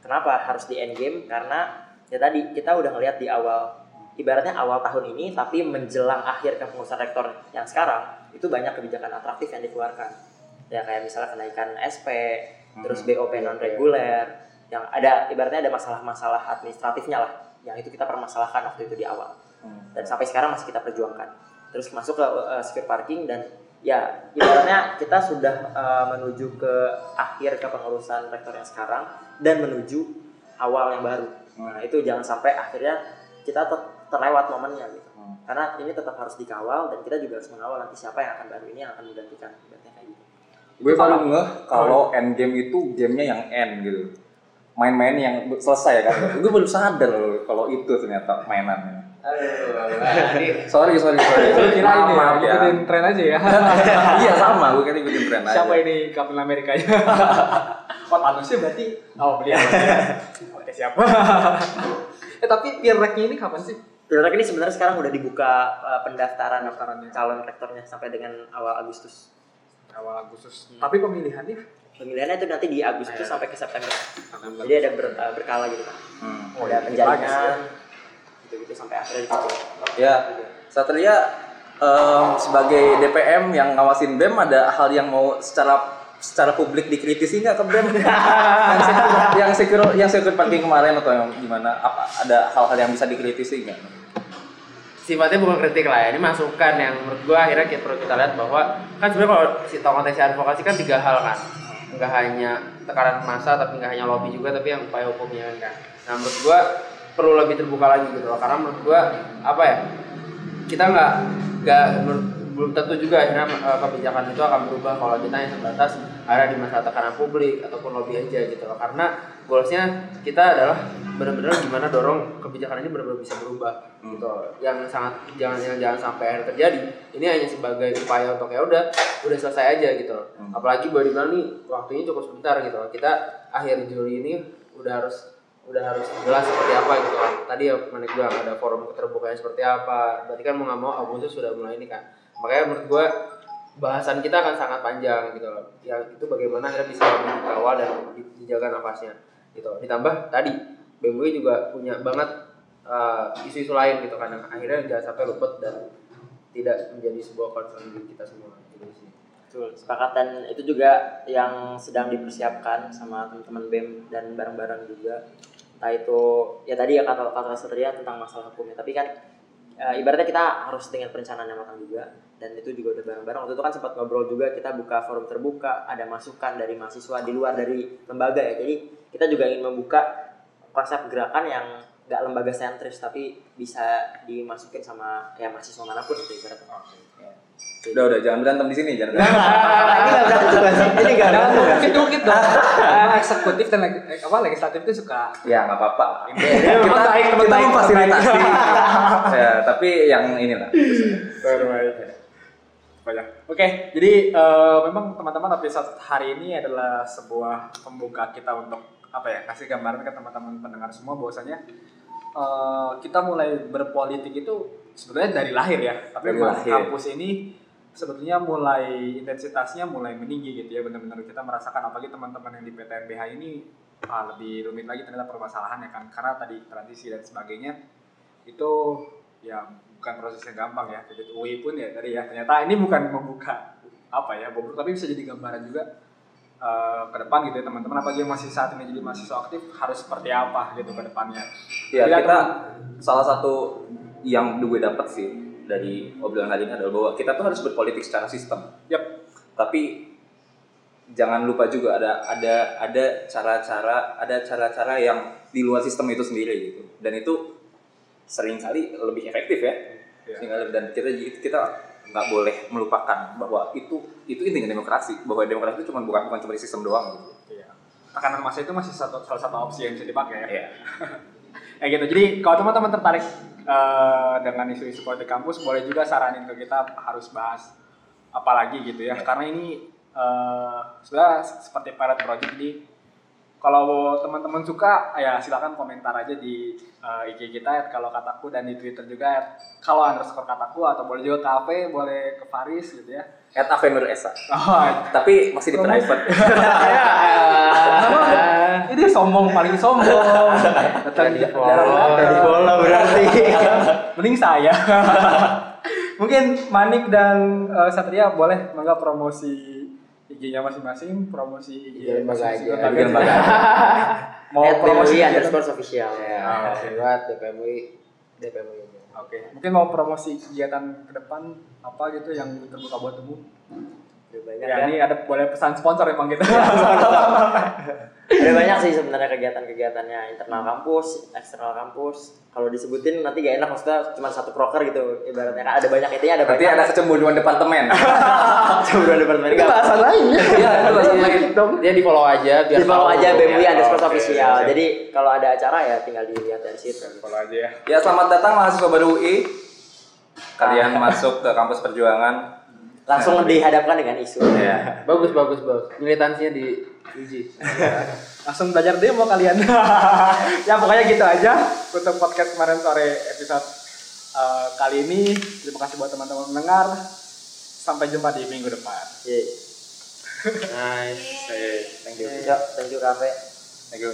Kenapa 0.05 0.38
harus 0.45 0.69
di 0.69 0.77
Endgame 0.77 1.25
karena 1.25 1.89
ya 2.13 2.21
tadi 2.21 2.53
kita 2.53 2.77
udah 2.77 2.93
ngelihat 2.93 3.17
di 3.17 3.25
awal. 3.25 3.81
Ibaratnya 4.15 4.55
awal 4.55 4.79
tahun 4.79 5.11
ini 5.11 5.36
tapi 5.36 5.59
menjelang 5.59 6.23
akhir 6.23 6.55
kepengurusan 6.55 6.95
rektor 7.03 7.36
yang 7.51 7.67
sekarang 7.67 8.31
itu 8.31 8.47
banyak 8.47 8.71
kebijakan 8.71 9.11
atraktif 9.11 9.51
yang 9.51 9.59
dikeluarkan 9.59 10.07
ya 10.70 10.82
kayak 10.82 11.05
misalnya 11.05 11.34
kenaikan 11.34 11.70
SP 11.78 12.07
terus 12.82 13.07
BOP 13.07 13.32
non 13.39 13.55
reguler 13.55 14.45
yang 14.68 14.84
ada 14.89 15.30
ibaratnya 15.30 15.63
ada 15.63 15.72
masalah-masalah 15.72 16.41
administratifnya 16.57 17.22
lah 17.22 17.32
yang 17.66 17.76
itu 17.82 17.89
kita 17.89 18.05
permasalahkan 18.05 18.70
waktu 18.72 18.86
itu 18.86 18.95
di 19.01 19.05
awal. 19.05 19.34
Dan 19.97 20.05
sampai 20.05 20.30
sekarang 20.30 20.53
masih 20.53 20.70
kita 20.70 20.86
perjuangkan. 20.86 21.26
Terus 21.74 21.89
masuk 21.91 22.22
ke 22.22 22.26
uh, 22.26 22.61
secure 22.61 22.86
parking 22.86 23.26
dan 23.26 23.41
ya 23.82 24.30
ibaratnya 24.38 24.97
kita 25.01 25.18
sudah 25.18 25.74
uh, 25.74 26.05
menuju 26.16 26.61
ke 26.61 26.74
akhir 27.18 27.57
kepengurusan 27.57 28.30
rektor 28.30 28.53
yang 28.53 28.66
sekarang 28.66 29.09
dan 29.41 29.66
menuju 29.66 30.05
awal 30.61 30.93
yang 30.93 31.03
baru. 31.03 31.28
Nah 31.57 31.82
itu 31.82 32.05
jangan 32.05 32.22
sampai 32.22 32.53
akhirnya 32.53 33.01
kita 33.41 33.66
ter- 33.66 33.89
terlewat 34.13 34.53
momennya 34.53 34.86
gitu. 34.93 35.09
Karena 35.45 35.74
ini 35.82 35.89
tetap 35.93 36.13
harus 36.18 36.38
dikawal 36.38 36.93
dan 36.93 37.01
kita 37.01 37.18
juga 37.18 37.41
harus 37.41 37.49
mengawal 37.49 37.78
nanti 37.82 37.97
siapa 37.97 38.22
yang 38.22 38.38
akan 38.38 38.47
baru 38.53 38.66
ini 38.70 38.80
yang 38.86 38.93
akan 38.93 39.03
menggantikan. 39.09 39.51
Ibaratnya 39.66 39.91
kayak 39.97 40.07
gitu 40.13 40.24
Gue 40.76 40.93
baru 40.93 41.28
ngeh 41.32 41.47
kalau 41.71 42.11
end 42.11 42.36
game 42.36 42.67
itu 42.67 42.95
gamenya 42.95 43.26
yang 43.32 43.41
end 43.51 43.71
gitu. 43.88 44.01
Main-main 44.76 45.15
yang 45.15 45.36
selesai 45.55 46.03
kan. 46.03 46.15
gue 46.43 46.51
baru 46.51 46.67
sadar 46.67 47.11
loh 47.11 47.43
kalau 47.47 47.71
itu 47.71 47.88
ternyata 47.88 48.43
mainannya. 48.45 49.03
Sorry, 50.69 50.93
sorry, 51.01 51.17
sorry. 51.17 51.47
Gue 51.57 51.67
kira 51.73 51.91
ini 51.97 52.13
ya, 52.13 52.17
Maaf 52.19 52.36
ngikutin 52.38 52.78
tren 52.86 53.03
aja 53.09 53.23
ya. 53.26 53.39
iya 54.21 54.34
sama, 54.38 54.78
gue 54.78 54.84
kira 54.86 54.97
ikutin 55.01 55.23
tren 55.32 55.41
aja. 55.41 55.55
Siapa 55.63 55.73
ini 55.82 56.13
Kapten 56.13 56.38
Amerika 56.38 56.78
nya? 56.78 56.86
oh 58.13 58.19
Thanosnya 58.21 58.57
berarti 58.61 58.86
oh 59.17 59.41
beliau. 59.41 59.57
Oke 60.61 60.71
siapa? 60.76 61.01
eh 62.43 62.47
tapi 62.51 62.84
Pirreknya 62.84 63.23
ini 63.32 63.36
kapan 63.39 63.61
sih? 63.63 63.78
Pilrek 64.05 64.38
ini 64.38 64.45
sebenarnya 64.45 64.78
sekarang 64.78 65.01
udah 65.01 65.09
dibuka 65.09 65.82
uh, 65.82 66.05
pendaftaran 66.05 66.61
Pendaftarannya. 66.61 67.09
calon 67.09 67.41
rektornya 67.41 67.82
sampai 67.82 68.13
dengan 68.13 68.45
awal 68.53 68.86
Agustus. 68.86 69.34
Awal 69.96 70.28
Agustus. 70.28 70.68
Tapi 70.76 71.00
pemilihannya 71.00 71.58
Pemilihannya 71.96 72.36
itu 72.36 72.48
nanti 72.52 72.68
di 72.68 72.80
Agustus 72.84 73.16
Iya. 73.16 73.30
sampai 73.30 73.48
ke 73.48 73.56
September. 73.56 73.88
September. 73.88 74.68
Jadi 74.68 74.74
ada 74.76 74.89
ber- 74.91 75.16
uh, 75.16 75.32
berkala 75.32 75.66
gitu 75.72 75.84
kan. 75.88 75.96
Hmm. 76.20 76.43
Oh, 76.60 76.68
ada 76.68 76.84
iya, 76.91 77.08
bagus 77.08 77.24
ya. 77.24 77.39
penjaringan 77.39 77.60
gitu-gitu 78.46 78.74
sampai 78.76 78.96
akhirnya. 79.00 79.32
Ya, 79.96 80.16
Satria 80.68 81.16
em, 81.76 82.28
sebagai 82.36 83.00
DPM 83.00 83.48
yang 83.50 83.74
ngawasin 83.74 84.20
BEM 84.20 84.36
ada 84.38 84.70
hal 84.70 84.91
yang 84.91 85.08
mau 85.08 85.39
secara 85.39 86.04
secara 86.20 86.52
publik 86.52 86.91
dikritisi 86.91 87.39
nggak 87.39 87.56
ke 87.56 87.64
BEM? 87.64 87.86
yang 88.76 88.82
secure, 88.84 89.16
yang 89.39 89.52
secure 89.56 89.86
yang 89.96 90.10
secure 90.12 90.36
parking 90.36 90.68
kemarin 90.68 91.00
atau 91.00 91.16
yang 91.16 91.32
gimana? 91.32 91.80
Apa 91.80 92.28
ada 92.28 92.52
hal-hal 92.52 92.76
yang 92.78 92.91
bisa 92.91 93.08
dikritisi 93.08 93.64
nggak? 93.64 93.80
Sifatnya 95.06 95.38
bukan 95.38 95.62
kritik 95.62 95.86
lah 95.86 96.10
ya. 96.10 96.18
Ini 96.18 96.20
masukan 96.20 96.74
yang 96.82 96.93
menurut 97.06 97.22
gua 97.30 97.45
akhirnya 97.45 97.70
kita 97.70 97.86
perlu 97.86 98.01
kita 98.01 98.18
lihat 98.18 98.34
bahwa 98.34 98.82
kan 98.97 99.08
sebenarnya 99.14 99.32
kalau 99.32 99.45
si 99.70 99.78
konteksi 99.80 100.22
advokasi 100.26 100.62
kan 100.66 100.76
tiga 100.76 100.97
hal 100.97 101.18
kan. 101.22 101.38
Nggak 101.95 102.12
hanya 102.12 102.51
tekanan 102.89 103.22
massa 103.24 103.56
tapi 103.56 103.78
nggak 103.78 103.91
hanya 103.93 104.06
lobby 104.10 104.34
juga 104.34 104.49
tapi 104.51 104.74
yang 104.74 104.82
upaya 104.84 105.06
hukumnya 105.14 105.53
kan. 105.62 105.74
Nah 106.10 106.14
menurut 106.18 106.38
gua 106.41 106.60
perlu 107.16 107.32
lebih 107.38 107.56
terbuka 107.62 107.86
lagi 107.86 108.08
gitu 108.18 108.26
loh. 108.26 108.41
Karena 108.41 108.58
menurut 108.58 108.80
gua 108.82 108.99
apa 109.45 109.62
ya 109.64 109.78
kita 110.66 110.84
nggak 110.89 111.12
nggak 111.62 111.86
menurut- 112.03 112.34
belum 112.56 112.72
tentu 112.72 112.95
juga 112.95 113.20
akhirnya 113.20 113.45
eh, 113.51 113.78
kebijakan 113.84 114.32
itu 114.32 114.41
akan 114.41 114.62
berubah 114.72 114.93
kalau 114.95 115.16
kita 115.20 115.36
yang 115.36 115.51
sebatas 115.51 115.91
ada 116.26 116.43
di 116.49 116.56
masalah 116.58 116.84
tekanan 116.88 117.14
publik 117.20 117.62
ataupun 117.62 117.91
lobby 117.91 118.18
aja 118.18 118.39
gitu 118.47 118.64
loh. 118.66 118.80
Karena 118.80 119.06
goalsnya 119.45 119.84
kita 120.24 120.41
adalah 120.56 120.78
benar-benar 121.16 121.53
gimana 121.62 121.88
dorong 121.91 122.43
kebijakan 122.43 122.82
ini 122.84 122.89
benar-benar 122.91 123.20
bisa 123.22 123.36
berubah 123.39 123.88
gitu 124.03 124.26
loh. 124.26 124.51
yang 124.60 124.84
sangat 124.88 125.16
jangan 125.39 125.60
yang 125.62 125.78
jangan 125.80 125.99
sampai 126.12 126.26
akhirnya 126.28 126.47
terjadi 126.51 126.80
ini 127.16 127.26
hanya 127.28 127.47
sebagai 127.47 127.89
upaya 128.03 128.36
untuk 128.36 128.51
ya 128.51 128.60
udah 128.64 128.84
udah 129.24 129.38
selesai 129.38 129.80
aja 129.80 129.89
gitu 129.99 130.12
loh. 130.12 130.28
Hmm. 130.39 130.51
apalagi 130.56 130.91
boleh 130.91 131.12
dibilang 131.12 131.30
nih 131.32 131.45
waktunya 131.68 132.03
cukup 132.08 132.24
sebentar 132.26 132.56
gitu 132.64 132.76
loh. 132.76 132.89
Kita 132.89 133.12
akhir 133.51 133.88
Juli 133.91 134.24
ini 134.24 134.34
udah 134.76 135.03
harus 135.03 135.36
udah 135.66 135.82
harus 135.82 136.06
jelas 136.22 136.45
seperti 136.45 136.74
apa 136.78 136.93
gitu 137.01 137.18
kan 137.18 137.34
tadi 137.49 137.64
ya 137.74 137.76
mana 137.89 138.06
bilang 138.06 138.30
ada 138.30 138.53
forum 138.60 138.86
keterbukaan 138.91 139.38
seperti 139.38 139.62
apa. 139.64 140.28
Berarti 140.28 140.43
kan 140.43 140.53
mau 140.58 140.66
nggak 140.68 140.80
mau 140.82 140.93
Agustus 141.06 141.32
sudah 141.38 141.56
mulai 141.56 141.80
ini 141.80 141.88
kan 141.88 142.06
makanya 142.41 142.63
menurut 142.71 142.86
gua 142.88 143.05
bahasan 143.75 144.23
kita 144.23 144.39
akan 144.39 144.55
sangat 144.55 144.79
panjang 144.79 145.36
gitu 145.36 145.47
loh. 145.51 145.75
Yang 145.83 146.15
itu 146.15 146.25
bagaimana 146.31 146.71
akhirnya 146.71 146.88
bisa 146.95 147.03
dikawal 147.03 147.75
dan 147.75 147.91
di- 148.15 148.31
dijaga 148.39 148.71
nafasnya 148.71 149.13
gitu. 149.51 149.71
Ditambah 149.83 150.31
tadi 150.31 150.51
BMUI 151.03 151.43
juga 151.43 151.75
punya 151.75 151.99
banget 151.99 152.55
uh, 152.88 153.36
isu-isu 153.43 153.75
lain 153.75 154.07
gitu 154.07 154.15
kan 154.15 154.31
akhirnya 154.47 154.88
jangan 154.88 155.11
sampai 155.11 155.23
luput 155.27 155.59
dan 155.59 155.91
tidak 156.55 156.95
menjadi 156.95 157.19
sebuah 157.19 157.49
concern 157.51 157.83
kita 158.07 158.23
semua 158.23 158.55
gitu 158.71 158.88
sih. 158.95 159.09
Betul, 159.45 159.75
sepakat 159.75 160.11
dan 160.15 160.27
itu 160.47 160.63
juga 160.63 161.23
yang 161.27 161.75
sedang 161.75 162.07
dipersiapkan 162.11 162.91
sama 162.91 163.27
teman-teman 163.27 163.67
BEM 163.67 163.88
dan 164.07 164.36
bareng-bareng 164.36 164.88
juga. 164.88 165.27
Entah 165.75 165.91
itu 165.91 166.19
ya 166.63 166.75
tadi 166.79 166.95
ya 166.95 167.03
kata 167.03 167.36
kata 167.36 167.51
Satria 167.55 167.91
tentang 167.91 168.15
masalah 168.15 168.51
hukumnya, 168.51 168.75
tapi 168.79 168.95
kan 168.95 169.03
e, 169.76 169.86
ibaratnya 170.01 170.28
kita 170.28 170.71
harus 170.71 170.88
dengan 170.89 171.11
perencanaan 171.11 171.47
yang 171.47 171.59
matang 171.59 171.80
juga 171.80 172.03
dan 172.36 172.51
itu 172.55 172.76
juga 172.76 172.99
udah 172.99 173.03
bareng-bareng. 173.07 173.41
Waktu 173.47 173.53
itu 173.55 173.63
kan 173.63 173.73
sempat 173.76 173.91
ngobrol 173.95 174.28
juga 174.28 174.51
kita 174.51 174.76
buka 174.76 175.07
forum 175.07 175.26
terbuka, 175.28 175.88
ada 175.88 176.03
masukan 176.07 176.59
dari 176.59 176.76
mahasiswa 176.76 177.17
di 177.23 177.32
luar 177.32 177.55
dari 177.55 177.88
lembaga 178.07 178.41
ya. 178.43 178.59
Jadi 178.59 178.76
kita 179.11 179.26
juga 179.32 179.47
ingin 179.47 179.63
membuka 179.63 180.01
konsep 180.76 181.07
gerakan 181.07 181.45
yang 181.47 181.65
nggak 182.05 182.21
lembaga 182.21 182.53
sentris 182.53 183.01
tapi 183.01 183.39
bisa 183.57 184.21
dimasukin 184.30 184.84
sama 184.84 185.34
ya 185.39 185.49
mahasiswa 185.49 185.84
mana 185.88 186.03
pun 186.03 186.13
itu 186.19 186.34
ibaratnya. 186.38 187.45
Udah 187.86 188.03
udah 188.09 188.19
jangan 188.19 188.39
berantem 188.41 188.65
di 188.65 188.75
sini 188.75 188.91
jangan. 188.97 189.13
Nah, 189.13 189.27
ini 189.95 190.09
nggak 190.09 190.25
berantem 190.25 190.57
kan 190.57 190.73
sih? 190.73 190.88
Ini 190.88 191.11
nggak 191.11 191.29
Jangan 191.29 191.33
berantem 191.36 191.61
kan? 191.61 191.75
dukit-dukit 191.77 192.21
dong. 192.25 192.43
Eh, 192.75 193.07
Eksekutif 193.15 193.65
dan 193.69 193.79
eh, 193.86 194.17
apa 194.17 194.38
legislatif 194.41 194.79
itu 194.81 194.93
suka 194.99 195.21
ya 195.43 195.59
nggak 195.65 195.77
apa-apa. 195.77 196.07
Kita 196.31 196.81
memang 196.81 197.03
baik, 197.05 197.25
kita 197.38 197.57
memfasilitasi. 197.61 198.29
ya 199.39 199.51
tapi 199.61 199.89
yang 200.07 200.23
inilah. 200.36 200.69
Banyak. 203.05 203.25
Oke, 203.45 203.93
jadi 203.93 204.11
eh, 204.33 204.77
memang 204.89 205.13
teman-teman 205.13 205.51
episode 205.55 205.93
hari 206.01 206.33
ini 206.33 206.57
adalah 206.57 207.05
sebuah 207.05 207.69
pembuka 207.86 208.33
kita 208.33 208.49
untuk 208.55 208.81
apa 209.13 209.27
ya 209.29 209.39
kasih 209.45 209.69
gambaran 209.69 210.01
ke 210.01 210.09
teman-teman 210.09 210.57
pendengar 210.57 210.89
semua 210.89 211.13
bahwasanya 211.13 211.61
eh, 212.33 212.89
kita 212.99 213.21
mulai 213.21 213.69
berpolitik 213.69 214.33
itu 214.33 214.53
sebenarnya 214.97 215.31
dari 215.38 215.51
lahir 215.53 215.79
ya, 215.79 215.93
tapi 216.09 216.33
Dari 216.33 216.39
lahir. 216.41 216.71
kampus 216.81 217.13
ini 217.13 217.53
sebetulnya 217.96 218.38
mulai 218.43 219.16
intensitasnya 219.24 219.88
mulai 219.88 220.14
meninggi 220.20 220.52
gitu 220.62 220.72
ya 220.76 220.84
benar-benar. 220.84 221.24
Kita 221.24 221.41
merasakan 221.41 221.89
apalagi 221.89 222.12
teman-teman 222.12 222.60
yang 222.60 222.66
di 222.68 222.74
PTNBH 222.76 223.22
ini 223.39 223.52
ah, 224.12 224.36
lebih 224.36 224.70
rumit 224.70 224.86
lagi 224.86 225.08
ternyata 225.08 225.26
permasalahannya 225.32 225.89
kan. 225.89 226.04
Karena 226.12 226.36
tadi 226.36 226.60
tradisi 226.68 227.08
dan 227.08 227.24
sebagainya 227.24 227.72
itu 228.46 228.72
ya 229.41 229.64
bukan 229.98 230.14
proses 230.20 230.43
yang 230.43 230.68
gampang 230.68 230.91
ya. 230.91 231.08
Kayak 231.08 231.24
gitu. 231.24 231.32
UI 231.39 231.64
pun 231.64 231.80
ya 231.80 231.96
tadi 231.96 232.14
ya. 232.14 232.28
Ternyata 232.28 232.54
ini 232.68 232.76
bukan 232.76 233.02
membuka 233.10 233.80
apa 234.12 234.32
ya 234.38 234.52
bobor 234.52 234.78
tapi 234.80 234.96
bisa 234.96 235.12
jadi 235.12 235.28
gambaran 235.34 235.62
juga 235.68 235.84
eh, 236.60 237.04
ke 237.16 237.18
depan 237.24 237.39
gitu 237.48 237.56
ya 237.64 237.66
teman-teman. 237.72 237.96
Apalagi 238.04 238.20
yang 238.28 238.32
masih 238.36 238.52
saat 238.52 238.76
ini 238.76 238.91
jadi 238.91 239.00
mahasiswa 239.00 239.48
aktif 239.48 239.72
harus 239.72 239.98
seperti 240.04 240.30
apa 240.36 240.76
gitu 240.76 240.91
ke 240.91 241.02
depannya. 241.08 241.41
Ya 241.96 242.12
Jadi 242.12 242.28
kita 242.28 242.39
salah 243.00 243.24
satu 243.24 243.88
yang 244.28 244.60
gue 244.60 244.84
dapat 244.84 245.08
sih 245.08 245.46
dari 245.66 246.13
obrolan 246.18 246.49
hari 246.49 246.66
ini 246.66 246.74
adalah 246.74 246.93
bahwa 246.93 247.09
kita 247.13 247.34
tuh 247.34 247.45
harus 247.45 247.59
berpolitik 247.59 248.01
secara 248.01 248.26
sistem. 248.26 248.66
Yap. 248.88 249.01
Tapi 249.53 249.82
jangan 251.11 251.45
lupa 251.45 251.70
juga 251.70 251.97
ada 251.97 252.26
ada 252.26 252.82
ada 252.82 253.05
cara-cara 253.26 254.18
ada 254.18 254.41
cara-cara 254.41 254.97
yang 254.97 255.20
di 255.49 255.61
luar 255.61 255.82
sistem 255.82 256.09
itu 256.09 256.22
sendiri 256.22 256.53
gitu. 256.72 256.82
Dan 256.97 257.13
itu 257.16 257.57
sering 258.26 258.57
kali 258.57 258.93
lebih 258.93 259.26
efektif 259.26 259.61
ya. 259.61 259.74
Iya. 260.26 260.38
Seringkali- 260.41 260.74
Dan 260.74 260.84
kita 260.91 261.09
kita 261.41 261.59
nggak 262.05 262.26
boleh 262.30 262.55
melupakan 262.70 263.34
bahwa 263.36 263.74
itu 263.74 263.97
itu 264.26 264.41
intinya 264.41 264.70
demokrasi 264.70 265.26
bahwa 265.26 265.41
demokrasi 265.43 265.82
itu 265.82 265.89
cuma 265.89 266.01
bukan 266.01 266.30
bukan 266.30 266.39
cuma 266.39 266.53
di 266.53 266.61
sistem 266.61 266.86
doang 266.86 267.18
gitu. 267.18 267.57
Iya. 267.57 267.70
tekanan 268.13 268.39
massa 268.39 268.63
itu 268.63 268.72
masih 268.72 268.95
satu 268.95 269.20
salah 269.22 269.41
satu 269.41 269.57
opsi 269.68 269.84
yang 269.84 269.91
bisa 269.91 270.07
dipakai 270.07 270.38
ya 270.39 270.47
Iya. 270.47 270.66
ya 271.82 271.86
gitu 271.91 272.05
jadi 272.07 272.24
kalau 272.39 272.63
teman-teman 272.63 272.88
tertarik 272.88 273.26
eh, 273.66 274.36
dengan 274.45 274.70
isu-isu 274.72 275.01
politik 275.01 275.28
kampus 275.28 275.66
boleh 275.66 275.84
juga 275.84 276.05
saranin 276.05 276.45
ke 276.45 276.66
kita 276.66 276.95
harus 277.01 277.28
bahas 277.34 277.74
apa 278.30 278.51
lagi 278.53 278.86
gitu 278.86 279.01
ya. 279.03 279.18
Karena 279.20 279.49
ini 279.49 279.82
eh, 280.13 280.80
sudah 281.03 281.41
seperti 281.41 281.97
pilot 281.97 282.20
project 282.22 282.53
jadi 282.55 282.95
kalau 283.66 284.22
teman-teman 284.22 284.61
suka 284.61 285.18
ya 285.18 285.41
silakan 285.41 285.74
komentar 285.74 286.13
aja 286.13 286.38
di 286.38 286.78
eh, 286.78 287.32
IG 287.34 287.49
kita 287.49 287.70
ya 287.74 287.84
kalau 287.89 288.13
kataku 288.13 288.53
dan 288.53 288.70
di 288.70 288.78
Twitter 288.78 289.09
juga 289.09 289.26
ya 289.26 289.41
kalau 289.82 290.05
underscore 290.05 290.45
kataku 290.45 290.86
atau 290.86 291.09
boleh 291.09 291.26
juga 291.26 291.41
ke 291.41 291.49
AP 291.49 291.70
boleh 291.89 292.38
ke 292.38 292.45
Faris 292.45 292.93
gitu 292.93 293.09
ya 293.09 293.26
At 293.55 293.72
Avenur 293.72 294.03
Esa. 294.03 294.36
oh, 294.51 294.84
Tapi 295.16 295.55
masih 295.55 295.72
di 295.72 295.80
private. 295.80 296.28
ini 298.91 299.07
sombong 299.07 299.47
paling 299.55 299.80
sombong 299.80 300.28
datang 301.07 301.39
jarang 301.39 302.43
follow. 302.43 302.84
berarti. 302.84 303.24
mending 304.16 304.36
saya 304.39 304.72
mungkin 306.20 306.55
Manik 306.72 307.11
dan 307.11 307.68
eh, 307.68 307.91
Satria 307.91 308.32
boleh 308.32 308.72
mangga 308.72 308.95
promosi 308.95 309.74
IG-nya 310.28 310.57
masing-masing 310.59 311.30
promosi 311.30 311.73
IG 311.88 312.26
masing-masing 312.26 312.65
lembaga 312.67 312.89
Bikin 312.89 313.05
lembaga. 313.07 313.34
mau 314.49 314.63
At 314.63 314.78
promosi 314.80 315.15
underscore 315.19 315.65
official. 315.67 316.11
Ya, 316.17 316.39
Ah, 316.39 316.59
oke. 316.71 316.88
buat 316.93 317.19
DPMUI 317.30 317.78
DPMUI 318.38 318.80
aja. 318.82 318.99
oke 319.15 319.38
mungkin 319.53 319.71
mau 319.71 319.86
promosi 319.88 320.36
kegiatan 320.36 320.84
ke 321.03 321.13
depan 321.13 321.41
apa 321.80 322.03
gitu 322.13 322.30
yang 322.32 322.49
terbuka 322.63 322.97
buat 322.97 323.15
umum 323.21 323.39
banyak 324.41 324.61
ya 324.61 324.75
ya. 324.75 324.86
ini 324.86 324.95
ada 324.97 325.15
boleh 325.21 325.47
pesan 325.47 325.71
sponsor 325.73 326.05
emang 326.05 326.27
gitu 326.27 326.43
Ada 328.25 328.51
banyak 328.51 328.77
sih 328.81 328.91
sebenarnya 328.91 329.29
kegiatan-kegiatannya 329.29 330.33
internal 330.33 330.65
kampus, 330.65 331.29
eksternal 331.31 331.77
kampus. 331.77 332.33
Kalau 332.49 332.73
disebutin 332.73 333.21
nanti 333.21 333.45
gak 333.45 333.61
enak 333.61 333.69
maksudnya 333.69 334.01
cuma 334.17 334.33
satu 334.33 334.49
proker 334.49 334.81
gitu 334.83 335.21
ibaratnya 335.29 335.61
kan 335.61 335.77
ada 335.77 335.86
banyak 335.86 336.09
intinya 336.09 336.33
ada 336.33 336.45
Berarti 336.49 336.65
banyak. 336.65 336.73
ada 336.73 336.89
kecemburuan 336.89 337.36
departemen. 337.38 337.86
Cemburuan 338.89 339.17
departemen 339.19 339.49
enggak. 339.53 339.69
Bahasan 339.69 339.99
lain. 340.01 340.25
Iya, 340.33 340.71
itu 340.73 340.91
bahasa 340.91 341.13
lain. 341.13 341.41
Dia 341.77 341.93
di 341.93 342.01
follow 342.01 342.25
aja 342.25 342.55
biar 342.65 342.79
Di 342.81 342.86
follow 342.88 343.05
tahu. 343.05 343.13
aja 343.13 343.27
BMUI 343.31 343.61
Ya. 343.61 343.69
underscore 343.77 343.99
oke, 343.99 344.09
official. 344.09 344.53
Jadi 344.65 344.86
kalau 345.13 345.29
ada 345.29 345.47
acara 345.53 345.77
ya 345.83 345.95
tinggal 346.01 346.25
dilihat 346.25 346.61
dari 346.61 346.79
situ. 346.81 347.05
follow 347.21 347.38
aja 347.38 347.53
ya 347.53 347.69
Ya 347.86 347.97
selamat 348.01 348.25
datang 348.31 348.57
mahasiswa 348.57 348.89
baru 348.89 349.07
UI. 349.13 349.45
Kalian 350.57 350.97
masuk 350.97 351.45
ke 351.45 351.49
kampus 351.51 351.77
perjuangan. 351.79 352.55
Langsung 353.06 353.45
dihadapkan 353.45 353.95
dengan 354.01 354.18
isu. 354.18 354.41
Ya. 354.58 355.06
Bagus 355.06 355.30
bagus 355.32 355.62
bagus. 355.62 355.93
Militansinya 356.01 356.51
di 356.53 356.66
uji. 357.16 357.41
langsung 358.45 358.70
belajar 358.70 359.01
demo 359.01 359.26
kalian 359.26 359.58
ya 360.70 360.78
pokoknya 360.78 361.03
gitu 361.10 361.26
aja 361.26 361.66
untuk 361.89 362.22
podcast 362.22 362.53
kemarin 362.53 362.78
sore 362.78 363.10
episode 363.34 363.66
eh, 364.38 364.68
kali 364.78 365.01
ini 365.01 365.34
terima 365.66 365.82
kasih 365.82 365.97
buat 365.97 366.14
teman-teman 366.14 366.53
mendengar 366.53 366.93
sampai 367.82 368.06
jumpa 368.14 368.38
di 368.38 368.45
minggu 368.45 368.70
depan 368.70 369.06
Yeay. 369.26 369.66
Nice. 370.45 371.26
Thank 372.06 372.22
you. 372.22 372.30
Yuk, 372.30 372.62
thank 372.78 372.93
you 372.93 373.01
Cafe. 373.01 373.30
Thank 373.89 374.06
you. 374.06 374.14